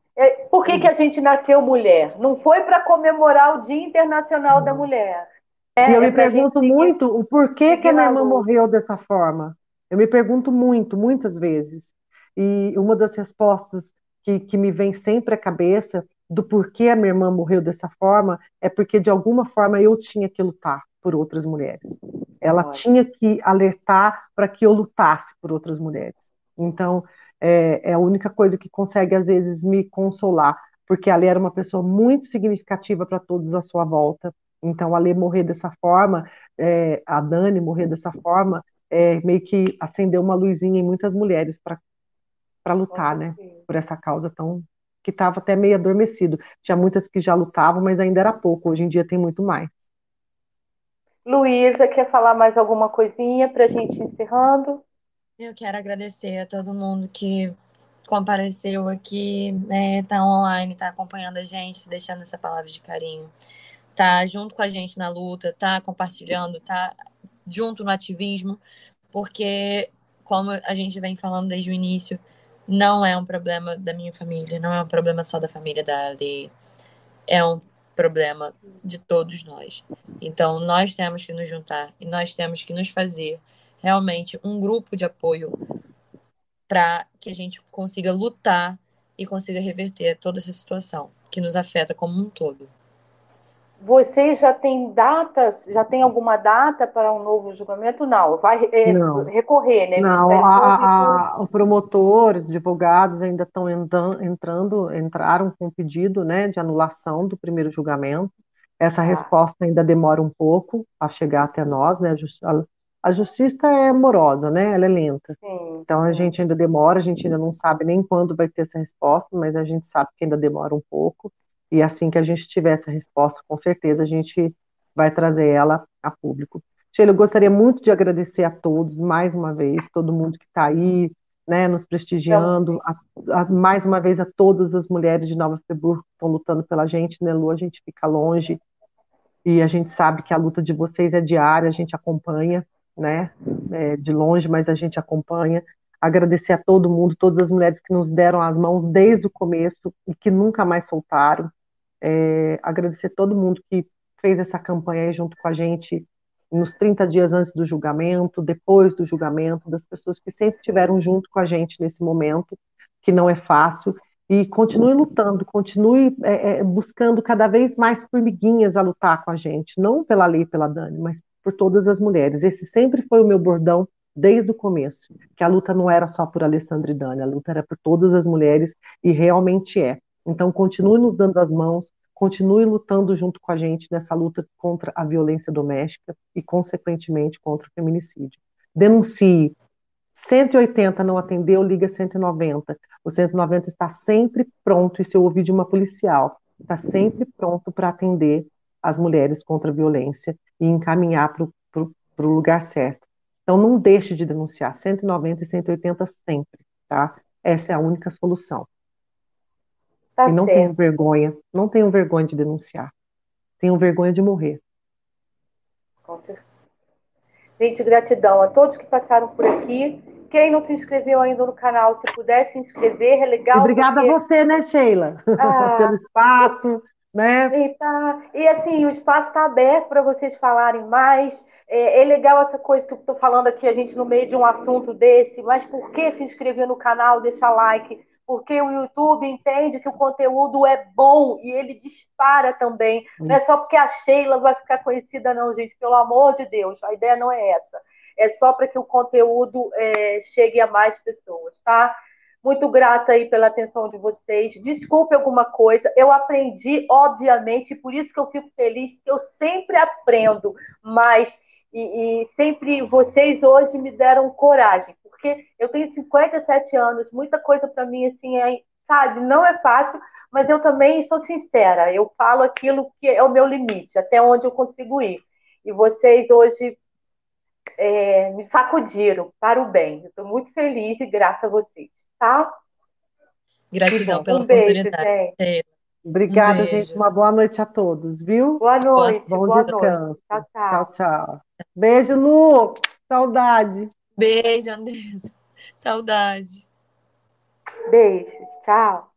[0.55, 2.15] É, por que, que a gente nasceu mulher?
[2.17, 5.27] Não foi para comemorar o Dia Internacional da Mulher.
[5.75, 9.57] É, e eu me pergunto muito o porquê que a minha irmã morreu dessa forma.
[9.89, 11.93] Eu me pergunto muito, muitas vezes.
[12.37, 17.09] E uma das respostas que, que me vem sempre à cabeça do porquê a minha
[17.09, 21.45] irmã morreu dessa forma é porque, de alguma forma, eu tinha que lutar por outras
[21.45, 21.99] mulheres.
[22.41, 26.31] Ela tinha que alertar para que eu lutasse por outras mulheres.
[26.57, 27.03] Então,
[27.39, 30.57] é, é, a única coisa que consegue, às vezes, me consolar,
[30.87, 34.33] porque a Lê era uma pessoa muito significativa para todos à sua volta.
[34.63, 39.65] Então, a Lê morrer dessa forma, é, a Dani morrer dessa forma, é, meio que
[39.79, 43.35] acendeu uma luzinha em muitas mulheres para lutar, né,
[43.67, 44.63] por essa causa tão
[45.03, 46.37] que estava até meio adormecido.
[46.63, 48.71] Tinha muitas que já lutavam, mas ainda era pouco.
[48.71, 49.69] Hoje em dia tem muito mais.
[51.23, 54.83] Luísa, quer falar mais alguma coisinha para a gente encerrando?
[55.37, 57.53] Eu quero agradecer a todo mundo que
[58.07, 63.29] compareceu aqui, né, tá online, tá acompanhando a gente, deixando essa palavra de carinho,
[63.93, 66.95] tá junto com a gente na luta, tá compartilhando, tá
[67.47, 68.57] junto no ativismo,
[69.11, 69.89] porque
[70.23, 72.17] como a gente vem falando desde o início,
[72.65, 76.07] não é um problema da minha família, não é um problema só da família da
[76.07, 76.49] Ali,
[77.27, 77.59] é um
[77.93, 78.53] problema
[78.83, 79.83] de todos nós.
[80.21, 83.39] Então, nós temos que nos juntar e nós temos que nos fazer
[83.85, 85.51] realmente um grupo de apoio
[86.67, 88.77] para que a gente consiga lutar
[89.17, 92.67] e consiga reverter toda essa situação que nos afeta como um todo.
[93.81, 98.05] Vocês já têm datas, já tem alguma data para um novo julgamento?
[98.05, 99.25] Não, vai é, Não.
[99.25, 100.01] recorrer, né?
[100.01, 107.27] Não, a- a- o promotor, advogados ainda estão entrando, entraram com pedido, né, de anulação
[107.27, 108.31] do primeiro julgamento.
[108.79, 109.05] Essa Ah.
[109.05, 112.15] resposta ainda demora um pouco a chegar até nós, né?
[112.43, 112.63] A
[113.09, 114.73] a- justiça é morosa, né?
[114.73, 115.37] Ela é lenta.
[115.39, 118.63] Sim, Então a gente ainda demora, a gente ainda não sabe nem quando vai ter
[118.63, 121.31] essa resposta, mas a gente sabe que ainda demora um pouco.
[121.71, 124.53] E assim que a gente tiver essa resposta, com certeza a gente
[124.95, 126.61] vai trazer ela a público.
[126.93, 130.65] Sheila, eu gostaria muito de agradecer a todos, mais uma vez, todo mundo que está
[130.67, 131.11] aí,
[131.47, 132.95] né, nos prestigiando, a-
[133.41, 136.87] a- mais uma vez a todas as mulheres de Nova Friburgo que estão lutando pela
[136.87, 137.51] gente, né, Lu?
[137.51, 138.59] A gente fica longe
[139.45, 142.65] e a gente sabe que a luta de vocês é diária, a gente acompanha,
[142.97, 143.31] né,
[143.71, 145.63] é, de longe, mas a gente acompanha.
[145.99, 149.93] Agradecer a todo mundo, todas as mulheres que nos deram as mãos desde o começo
[150.07, 151.49] e que nunca mais soltaram.
[152.01, 153.85] É, agradecer todo mundo que
[154.21, 156.05] fez essa campanha aí junto com a gente
[156.51, 161.29] nos 30 dias antes do julgamento, depois do julgamento, das pessoas que sempre estiveram junto
[161.29, 162.57] com a gente nesse momento,
[163.01, 163.95] que não é fácil,
[164.29, 169.35] e continue lutando, continue é, é, buscando cada vez mais formiguinhas a lutar com a
[169.35, 172.43] gente, não pela lei, pela Dani, mas por todas as mulheres.
[172.43, 176.25] Esse sempre foi o meu bordão desde o começo, que a luta não era só
[176.25, 178.73] por Alessandra e Dani, a luta era por todas as mulheres,
[179.03, 179.99] e realmente é.
[180.25, 184.91] Então, continue nos dando as mãos, continue lutando junto com a gente nessa luta contra
[184.95, 188.39] a violência doméstica e, consequentemente, contra o feminicídio.
[188.73, 189.55] Denuncie.
[190.15, 192.77] 180 não atendeu, liga 190.
[193.03, 197.71] O 190 está sempre pronto, e se eu ouvir de uma policial, está sempre pronto
[197.71, 198.47] para atender
[198.81, 201.45] as mulheres contra a violência e encaminhar para
[202.15, 203.05] para o lugar certo.
[203.43, 207.15] Então, não deixe de denunciar 190 e 180 sempre, tá?
[207.43, 208.67] Essa é a única solução.
[210.15, 210.57] Tá e não certo.
[210.57, 212.91] tenham vergonha, não tenham vergonha de denunciar.
[213.59, 214.61] Tenham vergonha de morrer.
[216.01, 216.44] Com certeza.
[217.59, 220.03] Gente, gratidão a todos que passaram por aqui.
[220.29, 223.59] Quem não se inscreveu ainda no canal, se puder se inscrever, é legal.
[223.59, 224.09] Obrigada porque...
[224.09, 225.23] a você, né, Sheila?
[225.39, 226.83] Ah, Pelo espaço,
[227.13, 227.51] né?
[227.57, 228.21] E, tá...
[228.33, 231.45] e assim, o espaço está aberto para vocês falarem mais.
[231.67, 234.35] É, é, legal essa coisa que eu estou falando aqui, a gente no meio de
[234.35, 237.99] um assunto desse, mas por que se inscrever no canal, deixar like?
[238.25, 243.05] Porque o YouTube entende que o conteúdo é bom e ele dispara também.
[243.19, 243.25] Hum.
[243.27, 246.83] Não é só porque a Sheila vai ficar conhecida, não, gente, pelo amor de Deus,
[246.83, 247.79] a ideia não é essa.
[248.17, 251.95] É só para que o conteúdo é, chegue a mais pessoas, tá?
[252.43, 254.53] Muito grata aí pela atenção de vocês.
[254.61, 259.75] Desculpe alguma coisa, eu aprendi, obviamente, por isso que eu fico feliz, porque eu sempre
[259.75, 261.39] aprendo, mas
[261.75, 267.67] e, e, sempre vocês hoje me deram coragem, porque eu tenho 57 anos, muita coisa
[267.67, 269.99] para mim assim é, sabe, não é fácil,
[270.31, 274.45] mas eu também sou sincera, eu falo aquilo que é o meu limite, até onde
[274.45, 275.21] eu consigo ir.
[275.65, 276.77] E vocês hoje
[277.77, 280.05] é, me sacudiram para o bem.
[280.05, 282.53] Estou muito feliz e grata a vocês, tá?
[283.71, 285.33] Gratidão pela um beijo, oportunidade.
[285.39, 285.74] Gente.
[286.05, 286.93] Obrigada, um gente.
[286.93, 288.59] Uma boa noite a todos, viu?
[288.59, 289.27] Boa noite.
[289.27, 290.05] Bom boa descanso.
[290.05, 290.21] Noite.
[290.29, 290.69] Tchau, tchau.
[290.69, 291.41] Tchau, tchau.
[291.75, 292.75] Beijo, Lu.
[293.07, 293.91] Saudade.
[294.15, 295.33] Beijo, Andressa.
[295.73, 296.65] Saudade.
[297.89, 298.49] Beijos.
[298.63, 299.14] Tchau.